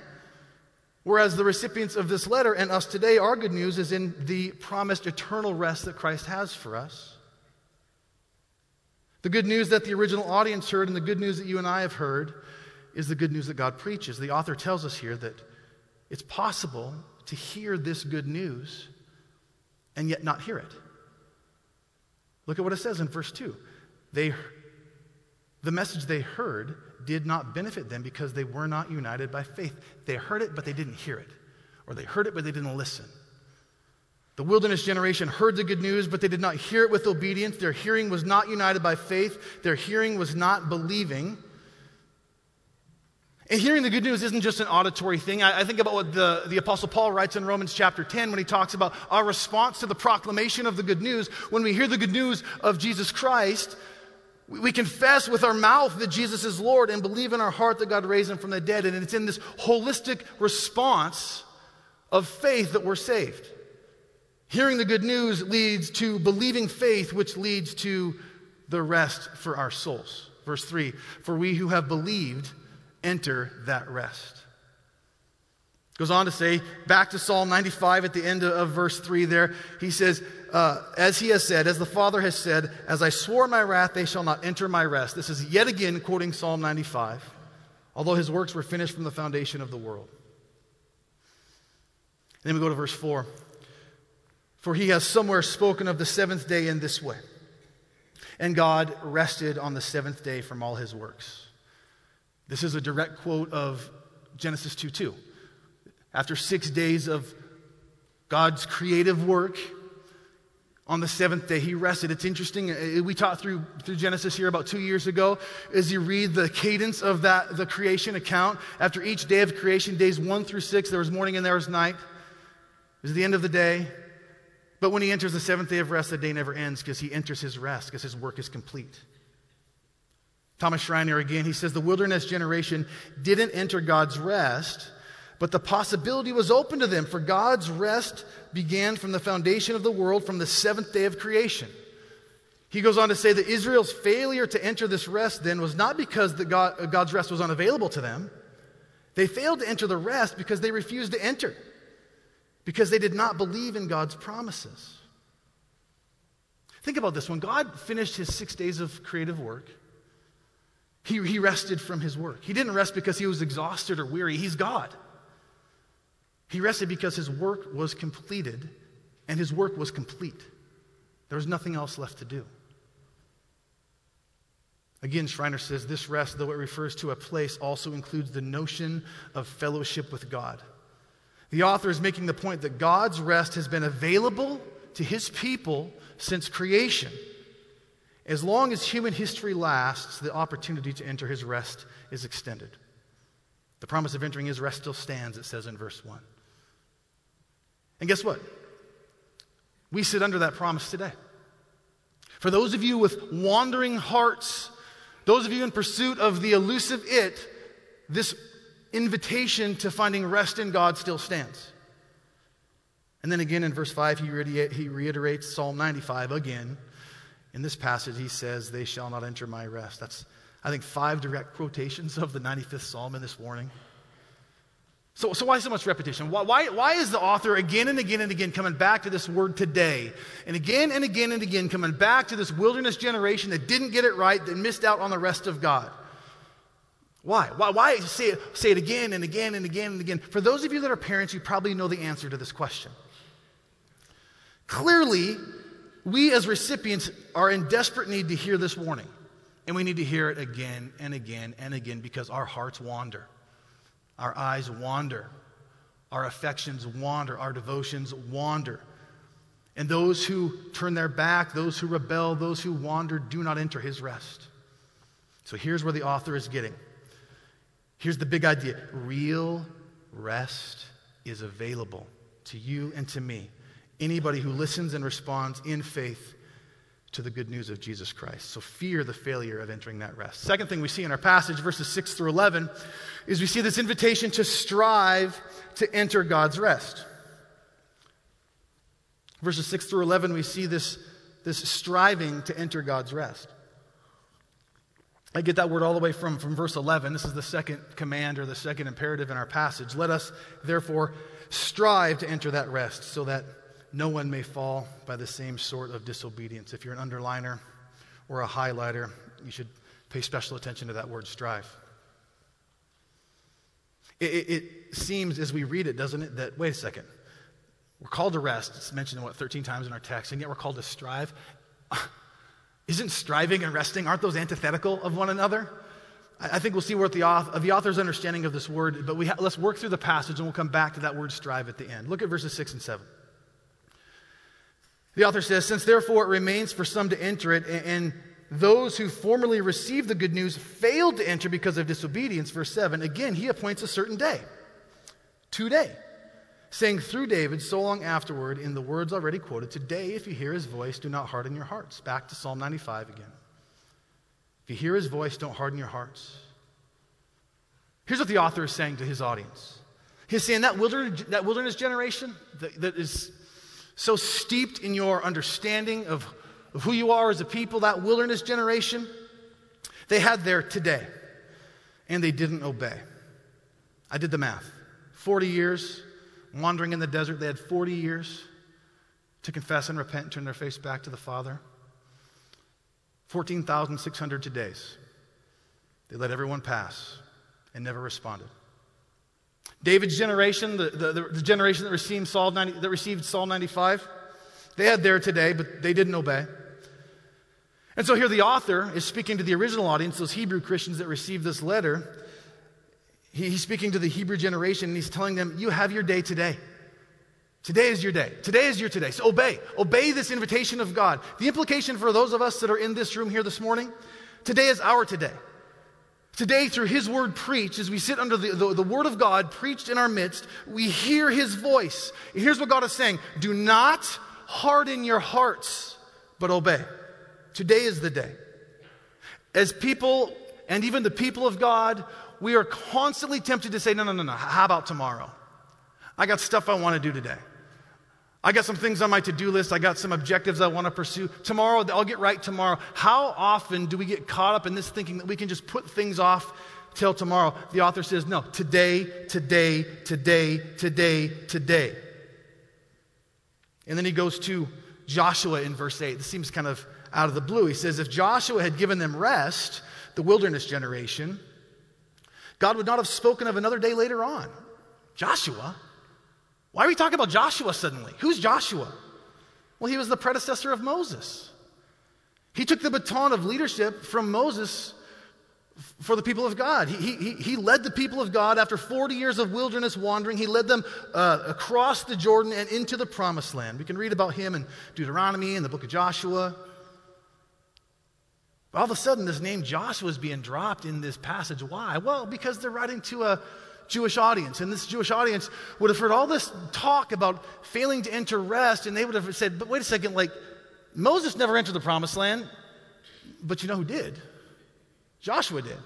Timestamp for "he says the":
131.46-131.80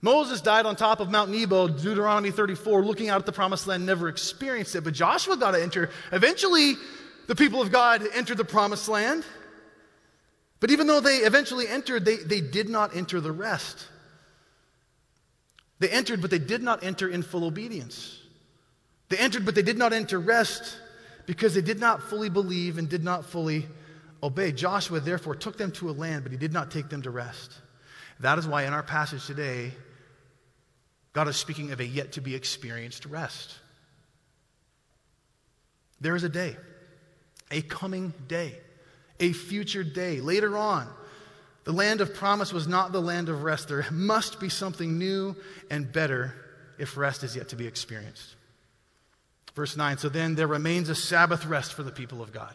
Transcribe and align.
Moses 0.00 0.40
died 0.40 0.64
on 0.64 0.76
top 0.76 1.00
of 1.00 1.10
Mount 1.10 1.30
Nebo, 1.30 1.66
Deuteronomy 1.66 2.30
34, 2.30 2.84
looking 2.84 3.08
out 3.08 3.18
at 3.18 3.26
the 3.26 3.32
promised 3.32 3.66
land, 3.66 3.84
never 3.84 4.08
experienced 4.08 4.76
it. 4.76 4.84
But 4.84 4.94
Joshua 4.94 5.36
got 5.36 5.52
to 5.52 5.62
enter. 5.62 5.90
Eventually, 6.12 6.74
the 7.26 7.34
people 7.34 7.60
of 7.60 7.72
God 7.72 8.04
entered 8.14 8.36
the 8.36 8.44
promised 8.44 8.88
land. 8.88 9.24
But 10.60 10.70
even 10.70 10.86
though 10.86 11.00
they 11.00 11.18
eventually 11.18 11.66
entered, 11.66 12.04
they, 12.04 12.16
they 12.16 12.40
did 12.40 12.68
not 12.68 12.94
enter 12.96 13.20
the 13.20 13.32
rest. 13.32 13.86
They 15.78 15.88
entered, 15.88 16.20
but 16.20 16.30
they 16.30 16.38
did 16.38 16.62
not 16.62 16.82
enter 16.82 17.08
in 17.08 17.22
full 17.22 17.44
obedience. 17.44 18.20
They 19.08 19.16
entered, 19.16 19.44
but 19.44 19.54
they 19.54 19.62
did 19.62 19.78
not 19.78 19.92
enter 19.92 20.18
rest 20.18 20.76
because 21.26 21.54
they 21.54 21.60
did 21.60 21.78
not 21.78 22.02
fully 22.02 22.28
believe 22.28 22.78
and 22.78 22.88
did 22.88 23.04
not 23.04 23.24
fully 23.24 23.66
obey. 24.22 24.52
Joshua 24.52 25.00
therefore 25.00 25.34
took 25.34 25.56
them 25.56 25.70
to 25.72 25.90
a 25.90 25.92
land, 25.92 26.24
but 26.24 26.32
he 26.32 26.38
did 26.38 26.52
not 26.52 26.70
take 26.70 26.88
them 26.88 27.02
to 27.02 27.10
rest. 27.10 27.52
That 28.20 28.38
is 28.38 28.46
why 28.46 28.64
in 28.64 28.72
our 28.72 28.82
passage 28.82 29.26
today, 29.26 29.72
God 31.12 31.28
is 31.28 31.36
speaking 31.36 31.70
of 31.70 31.80
a 31.80 31.86
yet 31.86 32.12
to 32.12 32.20
be 32.20 32.34
experienced 32.34 33.06
rest. 33.06 33.54
There 36.00 36.16
is 36.16 36.24
a 36.24 36.28
day, 36.28 36.56
a 37.50 37.62
coming 37.62 38.12
day, 38.26 38.58
a 39.20 39.32
future 39.32 39.84
day 39.84 40.20
later 40.20 40.56
on 40.56 40.88
the 41.68 41.74
land 41.74 42.00
of 42.00 42.14
promise 42.14 42.50
was 42.50 42.66
not 42.66 42.92
the 42.92 43.02
land 43.02 43.28
of 43.28 43.42
rest. 43.42 43.68
There 43.68 43.84
must 43.90 44.40
be 44.40 44.48
something 44.48 44.96
new 44.96 45.36
and 45.70 45.92
better 45.92 46.34
if 46.78 46.96
rest 46.96 47.22
is 47.22 47.36
yet 47.36 47.50
to 47.50 47.56
be 47.56 47.66
experienced. 47.66 48.36
Verse 49.54 49.76
9 49.76 49.98
So 49.98 50.08
then 50.08 50.34
there 50.34 50.46
remains 50.46 50.88
a 50.88 50.94
Sabbath 50.94 51.44
rest 51.44 51.74
for 51.74 51.82
the 51.82 51.90
people 51.90 52.22
of 52.22 52.32
God. 52.32 52.54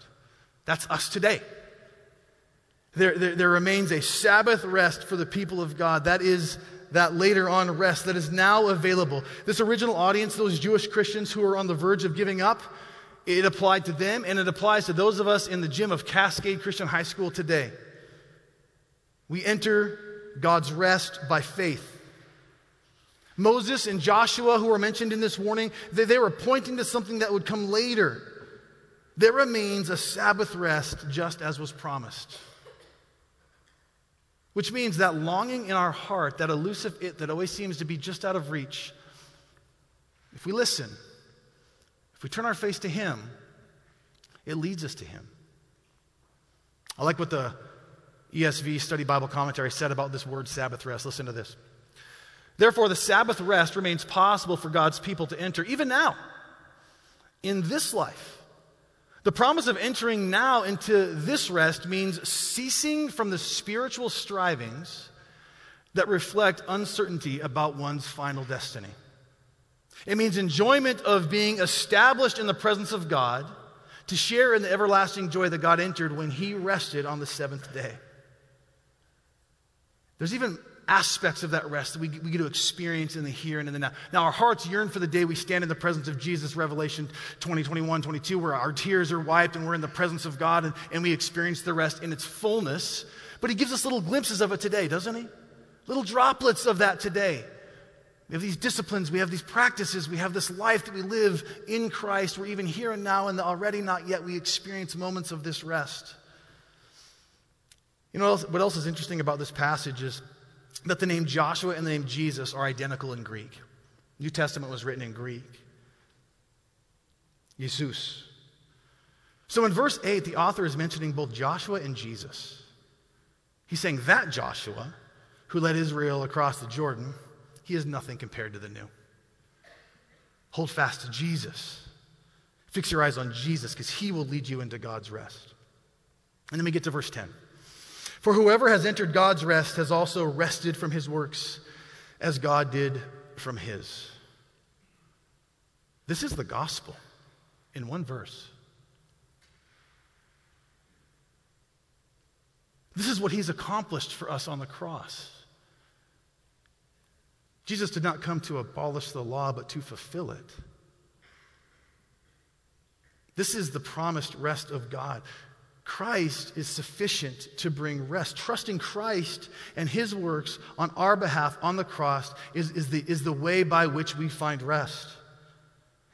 That's 0.66 0.90
us 0.90 1.10
today. 1.10 1.42
There, 2.96 3.16
there, 3.16 3.36
there, 3.36 3.50
remains 3.50 3.92
a 3.92 4.02
Sabbath 4.02 4.66
rest 4.66 5.04
for 5.04 5.16
the 5.16 5.28
people 5.28 5.62
of 5.62 5.78
God. 5.78 6.06
That 6.06 6.24
is 6.24 6.58
that 6.92 7.14
later 7.14 7.48
on 7.48 7.70
rest 7.70 8.06
that 8.06 8.16
is 8.16 8.32
now 8.32 8.70
available. 8.70 9.24
This 9.46 9.60
original 9.60 9.96
audience, 9.96 10.36
those 10.36 10.58
Jewish 10.58 10.88
Christians 10.88 11.32
who 11.32 11.44
are 11.44 11.56
on 11.56 11.68
the 11.68 11.76
verge 11.76 12.04
of 12.04 12.16
giving 12.16 12.42
up, 12.42 12.64
it 13.28 13.46
applied 13.46 13.86
to 13.86 13.92
them 13.92 14.26
and 14.26 14.40
it 14.40 14.48
applies 14.48 14.88
to 14.88 14.94
those 14.94 15.20
of 15.20 15.28
us 15.28 15.46
in 15.48 15.62
the 15.62 15.68
gym 15.68 15.92
of 15.92 16.04
Cascade 16.04 16.64
Christian 16.64 16.88
High 16.88 17.04
School 17.04 17.30
today. 17.30 17.74
We 19.34 19.44
enter 19.44 19.98
God's 20.40 20.72
rest 20.72 21.22
by 21.28 21.42
faith. 21.42 21.84
Moses 23.36 23.88
and 23.88 24.00
Joshua, 24.00 24.60
who 24.60 24.72
are 24.72 24.78
mentioned 24.78 25.12
in 25.12 25.22
this 25.22 25.40
warning, 25.40 25.72
they, 25.92 26.06
they 26.06 26.20
were 26.20 26.30
pointing 26.30 26.78
to 26.78 26.86
something 26.86 27.18
that 27.18 27.34
would 27.34 27.44
come 27.44 27.72
later. 27.72 28.22
There 29.18 29.34
remains 29.34 29.90
a 29.90 29.98
Sabbath 29.98 30.54
rest 30.54 30.98
just 31.10 31.42
as 31.42 31.58
was 31.58 31.72
promised. 31.72 32.38
Which 34.54 34.72
means 34.72 34.98
that 34.98 35.16
longing 35.16 35.66
in 35.66 35.76
our 35.76 35.92
heart, 35.92 36.38
that 36.38 36.52
elusive 36.52 36.96
it 37.02 37.18
that 37.18 37.32
always 37.32 37.50
seems 37.50 37.78
to 37.78 37.86
be 37.86 37.98
just 37.98 38.24
out 38.26 38.36
of 38.36 38.52
reach, 38.52 38.94
if 40.36 40.46
we 40.46 40.52
listen, 40.52 40.92
if 42.16 42.22
we 42.22 42.30
turn 42.30 42.46
our 42.46 42.54
face 42.54 42.78
to 42.78 42.88
Him, 42.88 43.20
it 44.46 44.58
leads 44.58 44.86
us 44.86 44.94
to 44.94 45.06
Him. 45.06 45.28
I 47.00 47.04
like 47.04 47.18
what 47.18 47.32
the 47.32 47.56
ESV 48.34 48.82
Study 48.82 49.04
Bible 49.04 49.28
Commentary 49.28 49.72
said 49.72 49.92
about 49.92 50.12
this 50.12 50.26
word 50.26 50.48
Sabbath 50.48 50.86
rest. 50.86 51.06
Listen 51.06 51.28
to 51.28 51.32
this. 51.32 51.56
Therefore, 52.58 52.90
the 52.90 52.96
Sabbath 52.96 53.42
rest 53.42 53.76
remains 53.76 54.06
possible 54.06 54.58
for 54.58 54.70
God's 54.70 55.00
people 55.00 55.28
to 55.28 55.40
enter 55.40 55.64
even 55.64 55.88
now, 55.88 56.16
in 57.42 57.68
this 57.68 57.94
life. 57.94 58.40
The 59.24 59.32
promise 59.32 59.68
of 59.68 59.78
entering 59.78 60.30
now 60.30 60.64
into 60.64 61.14
this 61.14 61.50
rest 61.50 61.88
means 61.88 62.28
ceasing 62.28 63.10
from 63.10 63.30
the 63.30 63.38
spiritual 63.38 64.10
strivings 64.10 65.10
that 65.94 66.08
reflect 66.08 66.62
uncertainty 66.68 67.40
about 67.40 67.76
one's 67.76 68.06
final 68.06 68.44
destiny. 68.44 68.90
It 70.06 70.18
means 70.18 70.38
enjoyment 70.38 71.02
of 71.02 71.30
being 71.30 71.60
established 71.60 72.40
in 72.40 72.48
the 72.48 72.54
presence 72.54 72.92
of 72.92 73.08
God 73.08 73.46
to 74.08 74.16
share 74.18 74.54
in 74.54 74.62
the 74.62 74.72
everlasting 74.72 75.30
joy 75.30 75.50
that 75.50 75.60
God 75.60 75.80
entered 75.80 76.16
when 76.16 76.30
He 76.30 76.54
rested 76.54 77.06
on 77.06 77.20
the 77.20 77.26
seventh 77.26 77.74
day. 77.74 77.94
There's 80.24 80.34
even 80.34 80.58
aspects 80.88 81.44
of 81.44 81.52
that 81.52 81.70
rest 81.70 81.92
that 81.92 82.00
we, 82.00 82.08
we 82.08 82.32
get 82.32 82.38
to 82.38 82.46
experience 82.46 83.18
in 83.18 83.26
the 83.26 83.30
here 83.30 83.60
and 83.60 83.68
in 83.68 83.74
the 83.74 83.80
now. 83.80 83.92
Now, 84.14 84.24
our 84.24 84.32
hearts 84.32 84.66
yearn 84.66 84.88
for 84.88 85.00
the 85.00 85.08
day 85.08 85.26
we 85.26 85.36
stand 85.36 85.66
in 85.66 85.68
the 85.68 85.76
presence 85.76 86.08
of 86.08 86.18
Jesus, 86.18 86.56
Revelation 86.56 87.10
20, 87.42 87.62
21, 87.64 88.02
22, 88.04 88.40
where 88.40 88.56
our 88.56 88.72
tears 88.72 89.12
are 89.12 89.20
wiped 89.20 89.58
and 89.58 89.68
we're 89.68 89.74
in 89.74 89.82
the 89.82 89.90
presence 89.90 90.24
of 90.24 90.40
God 90.40 90.64
and, 90.64 90.74
and 90.94 91.04
we 91.04 91.12
experience 91.12 91.64
the 91.64 91.74
rest 91.74 92.04
in 92.04 92.14
its 92.14 92.24
fullness. 92.24 93.04
But 93.42 93.50
he 93.50 93.56
gives 93.58 93.74
us 93.74 93.84
little 93.84 94.00
glimpses 94.00 94.40
of 94.40 94.54
it 94.54 94.62
today, 94.62 94.88
doesn't 94.88 95.14
he? 95.14 95.28
Little 95.88 96.04
droplets 96.04 96.68
of 96.68 96.78
that 96.78 97.02
today. 97.02 97.44
We 98.30 98.36
have 98.36 98.42
these 98.42 98.56
disciplines, 98.56 99.12
we 99.12 99.20
have 99.20 99.30
these 99.30 99.42
practices, 99.42 100.08
we 100.08 100.16
have 100.16 100.34
this 100.34 100.50
life 100.50 100.86
that 100.86 100.94
we 100.94 101.02
live 101.02 101.44
in 101.68 101.90
Christ. 101.90 102.38
We're 102.38 102.46
even 102.46 102.66
here 102.66 102.94
and 102.94 103.04
now, 103.04 103.28
and 103.28 103.38
the 103.38 103.44
already 103.44 103.82
not 103.82 104.08
yet, 104.08 104.24
we 104.24 104.38
experience 104.38 104.96
moments 104.96 105.34
of 105.34 105.44
this 105.44 105.66
rest. 105.66 106.16
You 108.14 108.20
know 108.20 108.38
what 108.38 108.62
else 108.62 108.78
is 108.78 108.88
interesting 108.88 109.20
about 109.20 109.40
this 109.40 109.52
passage 109.52 110.04
is 110.04 110.22
that 110.86 111.00
the 111.00 111.06
name 111.06 111.26
Joshua 111.26 111.76
and 111.76 111.86
the 111.86 111.92
name 111.92 112.06
Jesus 112.06 112.54
are 112.54 112.64
identical 112.64 113.14
in 113.14 113.24
Greek. 113.24 113.60
New 114.20 114.30
Testament 114.30 114.72
was 114.72 114.86
written 114.86 115.04
in 115.04 115.12
Greek. 115.12 115.44
Jesus. 117.60 118.24
So 119.48 119.66
in 119.66 119.72
verse 119.72 120.00
8, 120.04 120.26
the 120.26 120.36
author 120.36 120.66
is 120.66 120.78
mentioning 120.78 121.12
both 121.12 121.32
Joshua 121.32 121.80
and 121.80 121.96
Jesus. 121.96 122.62
He's 123.68 123.80
saying 123.80 124.02
that 124.06 124.30
Joshua, 124.30 124.94
who 125.48 125.60
led 125.60 125.76
Israel 125.76 126.24
across 126.24 126.60
the 126.60 126.68
Jordan, 126.68 127.14
He 127.64 127.76
is 127.76 127.86
nothing 127.86 128.18
compared 128.18 128.54
to 128.54 128.60
the 128.60 128.70
new. 128.70 128.88
Hold 130.52 130.70
fast 130.70 131.02
to 131.02 131.10
Jesus. 131.10 131.88
Fix 132.68 132.92
your 132.92 133.04
eyes 133.04 133.18
on 133.18 133.32
Jesus 133.34 133.74
because 133.74 133.90
he 133.90 134.12
will 134.12 134.26
lead 134.26 134.48
you 134.48 134.62
into 134.62 134.80
God's 134.80 135.12
rest. 135.12 135.54
And 136.52 136.60
then 136.60 136.66
we 136.66 136.72
get 136.72 136.84
to 136.86 136.92
verse 136.92 137.10
10. 137.10 137.30
For 138.24 138.32
whoever 138.32 138.70
has 138.70 138.86
entered 138.86 139.12
God's 139.12 139.44
rest 139.44 139.76
has 139.76 139.92
also 139.92 140.24
rested 140.24 140.78
from 140.78 140.92
his 140.92 141.10
works 141.10 141.60
as 142.22 142.40
God 142.40 142.72
did 142.72 143.02
from 143.36 143.58
his. 143.58 144.10
This 146.08 146.24
is 146.24 146.32
the 146.32 146.46
gospel 146.46 146.96
in 147.74 147.86
one 147.86 148.06
verse. 148.06 148.48
This 152.96 153.10
is 153.10 153.20
what 153.20 153.34
he's 153.34 153.50
accomplished 153.50 154.14
for 154.14 154.32
us 154.32 154.48
on 154.48 154.58
the 154.58 154.66
cross. 154.66 155.30
Jesus 157.66 157.90
did 157.90 158.04
not 158.04 158.22
come 158.22 158.40
to 158.42 158.60
abolish 158.60 159.12
the 159.12 159.24
law, 159.24 159.52
but 159.52 159.68
to 159.70 159.82
fulfill 159.82 160.32
it. 160.32 160.56
This 163.36 163.54
is 163.54 163.72
the 163.72 163.82
promised 163.82 164.34
rest 164.36 164.72
of 164.72 164.90
God. 164.90 165.24
Christ 165.86 166.58
is 166.58 166.68
sufficient 166.68 167.50
to 167.58 167.70
bring 167.70 168.08
rest. 168.08 168.38
Trusting 168.38 168.80
Christ 168.80 169.50
and 169.76 169.90
his 169.90 170.16
works 170.16 170.60
on 170.78 170.92
our 170.96 171.16
behalf 171.16 171.58
on 171.62 171.76
the 171.76 171.84
cross 171.84 172.34
is, 172.54 172.72
is, 172.72 172.90
the, 172.90 173.04
is 173.08 173.24
the 173.24 173.34
way 173.34 173.64
by 173.64 173.88
which 173.88 174.16
we 174.16 174.30
find 174.30 174.62
rest 174.62 175.08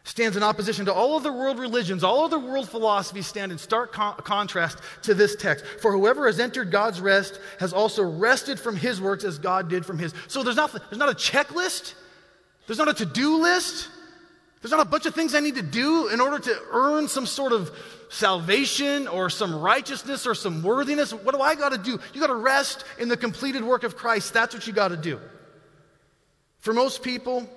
stands 0.09 0.35
in 0.35 0.43
opposition 0.43 0.85
to 0.85 0.93
all 0.93 1.15
of 1.15 1.23
the 1.23 1.31
world 1.31 1.59
religions, 1.59 2.03
all 2.03 2.25
other 2.25 2.39
world 2.39 2.67
philosophies 2.67 3.27
stand 3.27 3.51
in 3.51 3.57
stark 3.57 3.93
con- 3.93 4.15
contrast 4.17 4.79
to 5.03 5.13
this 5.13 5.35
text. 5.35 5.63
For 5.81 5.91
whoever 5.91 6.25
has 6.25 6.39
entered 6.39 6.71
God's 6.71 6.99
rest 6.99 7.39
has 7.59 7.73
also 7.73 8.03
rested 8.03 8.59
from 8.59 8.75
his 8.75 8.99
works 8.99 9.23
as 9.23 9.37
God 9.37 9.69
did 9.69 9.85
from 9.85 9.99
his. 9.99 10.13
So 10.27 10.43
there's 10.43 10.55
not, 10.55 10.71
there's 10.71 10.97
not 10.97 11.09
a 11.09 11.15
checklist, 11.15 11.93
there's 12.65 12.79
not 12.79 12.87
a 12.87 12.93
to 12.95 13.05
do 13.05 13.37
list, 13.37 13.89
there's 14.61 14.71
not 14.71 14.81
a 14.81 14.89
bunch 14.89 15.05
of 15.05 15.13
things 15.13 15.35
I 15.35 15.39
need 15.41 15.55
to 15.55 15.61
do 15.61 16.09
in 16.09 16.19
order 16.19 16.39
to 16.39 16.57
earn 16.71 17.07
some 17.07 17.25
sort 17.25 17.53
of 17.53 17.71
salvation 18.09 19.07
or 19.07 19.29
some 19.29 19.55
righteousness 19.55 20.27
or 20.27 20.35
some 20.35 20.61
worthiness. 20.63 21.13
What 21.13 21.33
do 21.33 21.41
I 21.41 21.55
got 21.55 21.69
to 21.69 21.77
do? 21.77 21.99
You 22.13 22.19
got 22.19 22.27
to 22.27 22.35
rest 22.35 22.83
in 22.97 23.07
the 23.07 23.17
completed 23.17 23.63
work 23.63 23.83
of 23.83 23.95
Christ. 23.95 24.33
That's 24.33 24.53
what 24.53 24.67
you 24.67 24.73
got 24.73 24.89
to 24.89 24.97
do. 24.97 25.19
For 26.59 26.73
most 26.73 27.03
people, 27.03 27.47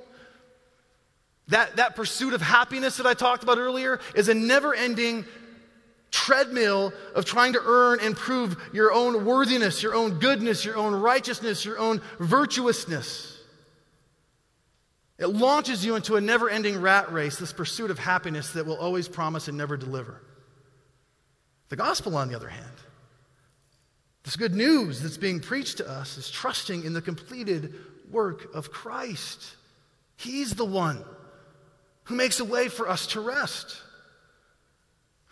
that, 1.48 1.76
that 1.76 1.96
pursuit 1.96 2.34
of 2.34 2.42
happiness 2.42 2.98
that 2.98 3.06
I 3.06 3.14
talked 3.14 3.42
about 3.42 3.58
earlier 3.58 3.98
is 4.14 4.28
a 4.28 4.34
never 4.34 4.74
ending 4.74 5.24
treadmill 6.10 6.92
of 7.14 7.24
trying 7.24 7.54
to 7.54 7.60
earn 7.64 7.98
and 8.00 8.14
prove 8.14 8.56
your 8.72 8.92
own 8.92 9.24
worthiness, 9.24 9.82
your 9.82 9.94
own 9.94 10.18
goodness, 10.18 10.64
your 10.64 10.76
own 10.76 10.94
righteousness, 10.94 11.64
your 11.64 11.78
own 11.78 12.00
virtuousness. 12.20 13.40
It 15.18 15.28
launches 15.28 15.84
you 15.84 15.96
into 15.96 16.16
a 16.16 16.20
never 16.20 16.50
ending 16.50 16.80
rat 16.80 17.12
race, 17.12 17.36
this 17.36 17.52
pursuit 17.52 17.90
of 17.90 17.98
happiness 17.98 18.52
that 18.52 18.66
will 18.66 18.76
always 18.76 19.08
promise 19.08 19.48
and 19.48 19.56
never 19.56 19.76
deliver. 19.76 20.20
The 21.72 21.76
gospel, 21.76 22.18
on 22.18 22.28
the 22.28 22.36
other 22.36 22.50
hand, 22.50 22.76
this 24.24 24.36
good 24.36 24.54
news 24.54 25.00
that's 25.00 25.16
being 25.16 25.40
preached 25.40 25.78
to 25.78 25.88
us 25.88 26.18
is 26.18 26.30
trusting 26.30 26.84
in 26.84 26.92
the 26.92 27.00
completed 27.00 27.72
work 28.10 28.54
of 28.54 28.70
Christ. 28.70 29.56
He's 30.18 30.54
the 30.54 30.66
one 30.66 31.02
who 32.04 32.14
makes 32.14 32.40
a 32.40 32.44
way 32.44 32.68
for 32.68 32.90
us 32.90 33.06
to 33.06 33.22
rest. 33.22 33.80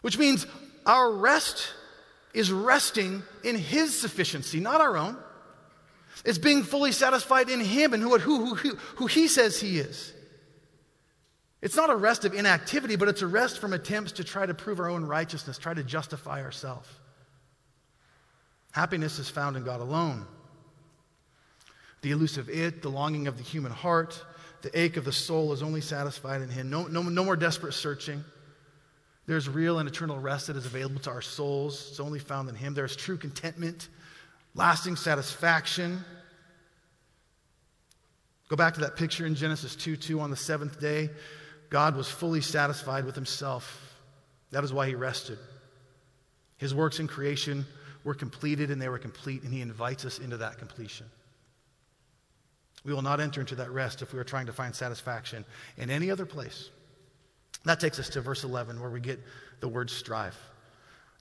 Which 0.01 0.17
means 0.17 0.47
our 0.87 1.13
rest 1.13 1.75
is 2.33 2.51
resting 2.51 3.23
in 3.45 3.55
His 3.57 3.95
sufficiency, 4.01 4.61
not 4.61 4.81
our 4.81 4.97
own. 4.97 5.19
It's 6.25 6.39
being 6.39 6.63
fully 6.63 6.93
satisfied 6.93 7.51
in 7.51 7.61
Him 7.61 7.93
and 7.93 8.03
who, 8.03 8.17
who, 8.17 8.55
who, 8.55 8.77
who 8.77 9.07
He 9.09 9.29
says 9.29 9.61
He 9.61 9.79
is. 9.79 10.15
It's 11.63 11.77
not 11.77 11.91
a 11.91 11.97
rest 11.97 12.25
of 12.25 12.33
inactivity, 12.33 12.97
but 12.97 13.09
it's 13.09 13.23
a 13.23 13.27
rest 13.27 13.59
from 13.59 13.73
attempts 13.73 14.13
to 14.13 14.25
try 14.25 14.47
to 14.47 14.55
prove 14.55 14.81
our 14.81 14.89
own 14.89 15.05
righteousness, 15.05 15.59
try 15.59 15.75
to 15.75 15.85
justify 15.85 16.43
ourselves. 16.43 16.89
Happiness 18.73 19.19
is 19.19 19.29
found 19.29 19.57
in 19.57 19.65
God 19.65 19.81
alone. 19.81 20.27
The 22.03 22.13
elusive 22.13 22.49
it, 22.49 22.81
the 22.83 22.89
longing 22.89 23.27
of 23.27 23.37
the 23.37 23.43
human 23.43 23.73
heart, 23.73 24.25
the 24.63 24.79
ache 24.79 24.97
of 24.97 25.05
the 25.05 25.13
soul 25.13 25.53
is 25.53 25.63
only 25.63 25.81
satisfied 25.81 26.41
in 26.41 26.49
Him. 26.49 26.71
No, 26.71 26.87
no, 26.87 27.03
no 27.03 27.25
more 27.25 27.37
desperate 27.37 27.75
searching. 27.75 28.25
There's 29.27 29.49
real 29.49 29.79
and 29.79 29.89
eternal 29.89 30.19
rest 30.19 30.47
that 30.47 30.57
is 30.57 30.67
available 30.67 31.01
to 31.03 31.11
our 31.11 31.23
souls. 31.23 31.89
It's 31.91 32.01
only 32.01 32.19
found 32.19 32.49
in 32.49 32.55
Him. 32.55 32.75
There's 32.75 32.97
true 32.97 33.19
contentment, 33.19 33.89
lasting 34.55 34.97
satisfaction. 34.97 36.05
Go 38.49 38.57
back 38.57 38.75
to 38.75 38.81
that 38.81 38.97
picture 38.97 39.27
in 39.27 39.35
Genesis 39.35 39.77
2 39.77 39.97
2 39.97 40.21
on 40.21 40.31
the 40.31 40.37
seventh 40.37 40.81
day. 40.81 41.11
God 41.71 41.97
was 41.97 42.09
fully 42.09 42.41
satisfied 42.41 43.05
with 43.05 43.15
Himself. 43.15 43.97
That 44.51 44.65
is 44.65 44.73
why 44.73 44.89
He 44.89 44.95
rested. 44.95 45.39
His 46.59 46.75
works 46.75 47.01
in 47.01 47.07
creation 47.07 47.65
were 48.05 48.15
completed 48.15 48.71
and 48.71 48.83
they 48.83 48.89
were 48.89 48.99
complete, 48.99 49.43
and 49.43 49.53
He 49.53 49.63
invites 49.63 50.05
us 50.05 50.19
into 50.19 50.37
that 50.39 50.59
completion. 50.59 51.07
We 52.85 52.93
will 52.93 53.03
not 53.03 53.21
enter 53.21 53.41
into 53.41 53.55
that 53.57 53.71
rest 53.71 54.03
if 54.03 54.13
we 54.13 54.19
are 54.19 54.25
trying 54.25 54.47
to 54.47 54.53
find 54.53 54.75
satisfaction 54.75 55.45
in 55.77 55.91
any 55.91 56.11
other 56.11 56.27
place. 56.27 56.71
That 57.65 57.79
takes 57.79 57.99
us 57.99 58.09
to 58.11 58.21
verse 58.21 58.43
11, 58.43 58.81
where 58.81 58.91
we 58.91 59.01
get 59.01 59.21
the 59.61 59.69
word 59.69 59.91
strive. 59.91 60.37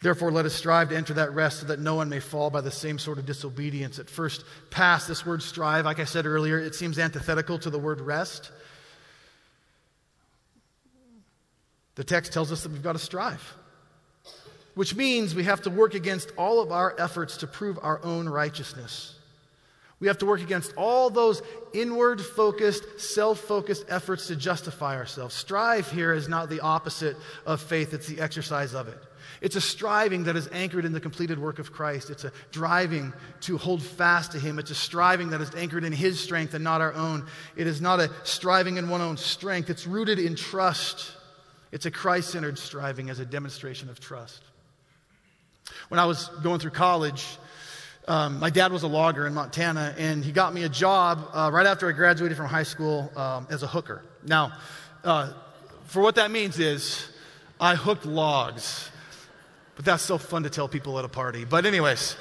Therefore, 0.02 0.32
let 0.32 0.46
us 0.46 0.54
strive 0.54 0.90
to 0.90 0.96
enter 0.96 1.14
that 1.16 1.34
rest 1.34 1.60
so 1.60 1.66
that 1.68 1.80
no 1.80 1.96
one 1.96 2.08
may 2.08 2.22
fall 2.22 2.50
by 2.50 2.62
the 2.62 2.72
same 2.72 2.98
sort 2.98 3.18
of 3.18 3.26
disobedience. 3.26 4.00
At 4.00 4.10
first 4.10 4.46
pass, 4.70 5.06
this 5.06 5.26
word 5.26 5.44
strive, 5.44 5.84
like 5.84 6.00
I 6.00 6.06
said 6.06 6.26
earlier, 6.26 6.58
it 6.58 6.76
seems 6.76 6.98
antithetical 6.98 7.60
to 7.60 7.70
the 7.70 7.78
word 7.78 8.00
rest. 8.00 8.52
The 12.00 12.06
text 12.06 12.32
tells 12.32 12.50
us 12.50 12.64
that 12.64 12.72
we've 12.72 12.82
got 12.82 12.94
to 12.94 12.98
strive, 12.98 13.44
which 14.74 14.96
means 14.96 15.36
we 15.36 15.44
have 15.44 15.64
to 15.64 15.70
work 15.70 15.96
against 15.96 16.32
all 16.38 16.62
of 16.62 16.72
our 16.72 16.96
efforts 16.98 17.36
to 17.40 17.46
prove 17.46 17.78
our 17.82 18.00
own 18.06 18.30
righteousness. 18.30 19.16
We 20.00 20.08
have 20.08 20.18
to 20.20 20.26
work 20.26 20.40
against 20.40 20.74
all 20.78 21.10
those 21.10 21.42
inward 21.74 22.22
focused, 22.22 23.02
self 23.02 23.42
focused 23.42 23.84
efforts 23.90 24.28
to 24.28 24.38
justify 24.38 24.96
ourselves. 24.96 25.36
Strive 25.36 25.92
here 25.92 26.14
is 26.14 26.30
not 26.30 26.50
the 26.50 26.62
opposite 26.62 27.18
of 27.46 27.62
faith, 27.62 27.94
it's 27.94 28.08
the 28.08 28.22
exercise 28.22 28.74
of 28.74 28.88
it. 28.88 29.04
It's 29.42 29.58
a 29.58 29.62
striving 29.62 30.24
that 30.24 30.38
is 30.38 30.48
anchored 30.54 30.86
in 30.86 30.94
the 30.94 31.02
completed 31.02 31.38
work 31.38 31.60
of 31.60 31.74
Christ. 31.74 32.10
It's 32.10 32.24
a 32.24 32.32
driving 32.54 33.12
to 33.42 33.58
hold 33.58 33.84
fast 33.84 34.32
to 34.32 34.40
Him. 34.40 34.58
It's 34.58 34.72
a 34.72 34.76
striving 34.76 35.32
that 35.32 35.42
is 35.42 35.54
anchored 35.54 35.84
in 35.84 35.92
His 35.92 36.18
strength 36.18 36.54
and 36.54 36.64
not 36.64 36.80
our 36.80 36.94
own. 36.94 37.26
It 37.58 37.68
is 37.68 37.82
not 37.82 38.00
a 38.00 38.10
striving 38.24 38.78
in 38.78 38.88
one's 38.88 39.04
own 39.04 39.18
strength, 39.18 39.70
it's 39.70 39.86
rooted 39.86 40.18
in 40.18 40.36
trust. 40.38 41.18
It's 41.72 41.86
a 41.86 41.92
Christ 41.92 42.30
centered 42.30 42.58
striving 42.58 43.10
as 43.10 43.20
a 43.20 43.26
demonstration 43.26 43.90
of 43.90 44.00
trust. 44.00 44.42
When 45.90 46.00
I 46.00 46.06
was 46.06 46.30
going 46.42 46.60
through 46.60 46.72
college, 46.72 47.26
um, 48.08 48.40
my 48.40 48.50
dad 48.50 48.72
was 48.72 48.82
a 48.82 48.88
logger 48.88 49.28
in 49.28 49.36
Montana, 49.36 49.94
and 49.98 50.26
he 50.26 50.32
got 50.32 50.52
me 50.54 50.64
a 50.64 50.70
job 50.70 51.30
uh, 51.32 51.52
right 51.54 51.68
after 51.68 51.88
I 51.88 51.92
graduated 51.92 52.38
from 52.38 52.48
high 52.48 52.64
school 52.64 53.12
um, 53.16 53.48
as 53.52 53.62
a 53.62 53.68
hooker. 53.68 54.04
Now, 54.26 54.54
uh, 55.04 55.32
for 55.86 56.02
what 56.02 56.16
that 56.16 56.32
means 56.32 56.58
is 56.58 57.08
I 57.60 57.76
hooked 57.76 58.06
logs, 58.06 58.90
but 59.76 59.86
that's 59.86 60.02
so 60.02 60.18
fun 60.18 60.44
to 60.44 60.50
tell 60.50 60.68
people 60.68 60.98
at 60.98 61.06
a 61.06 61.10
party. 61.10 61.46
But, 61.46 61.68
anyways, 61.68 62.16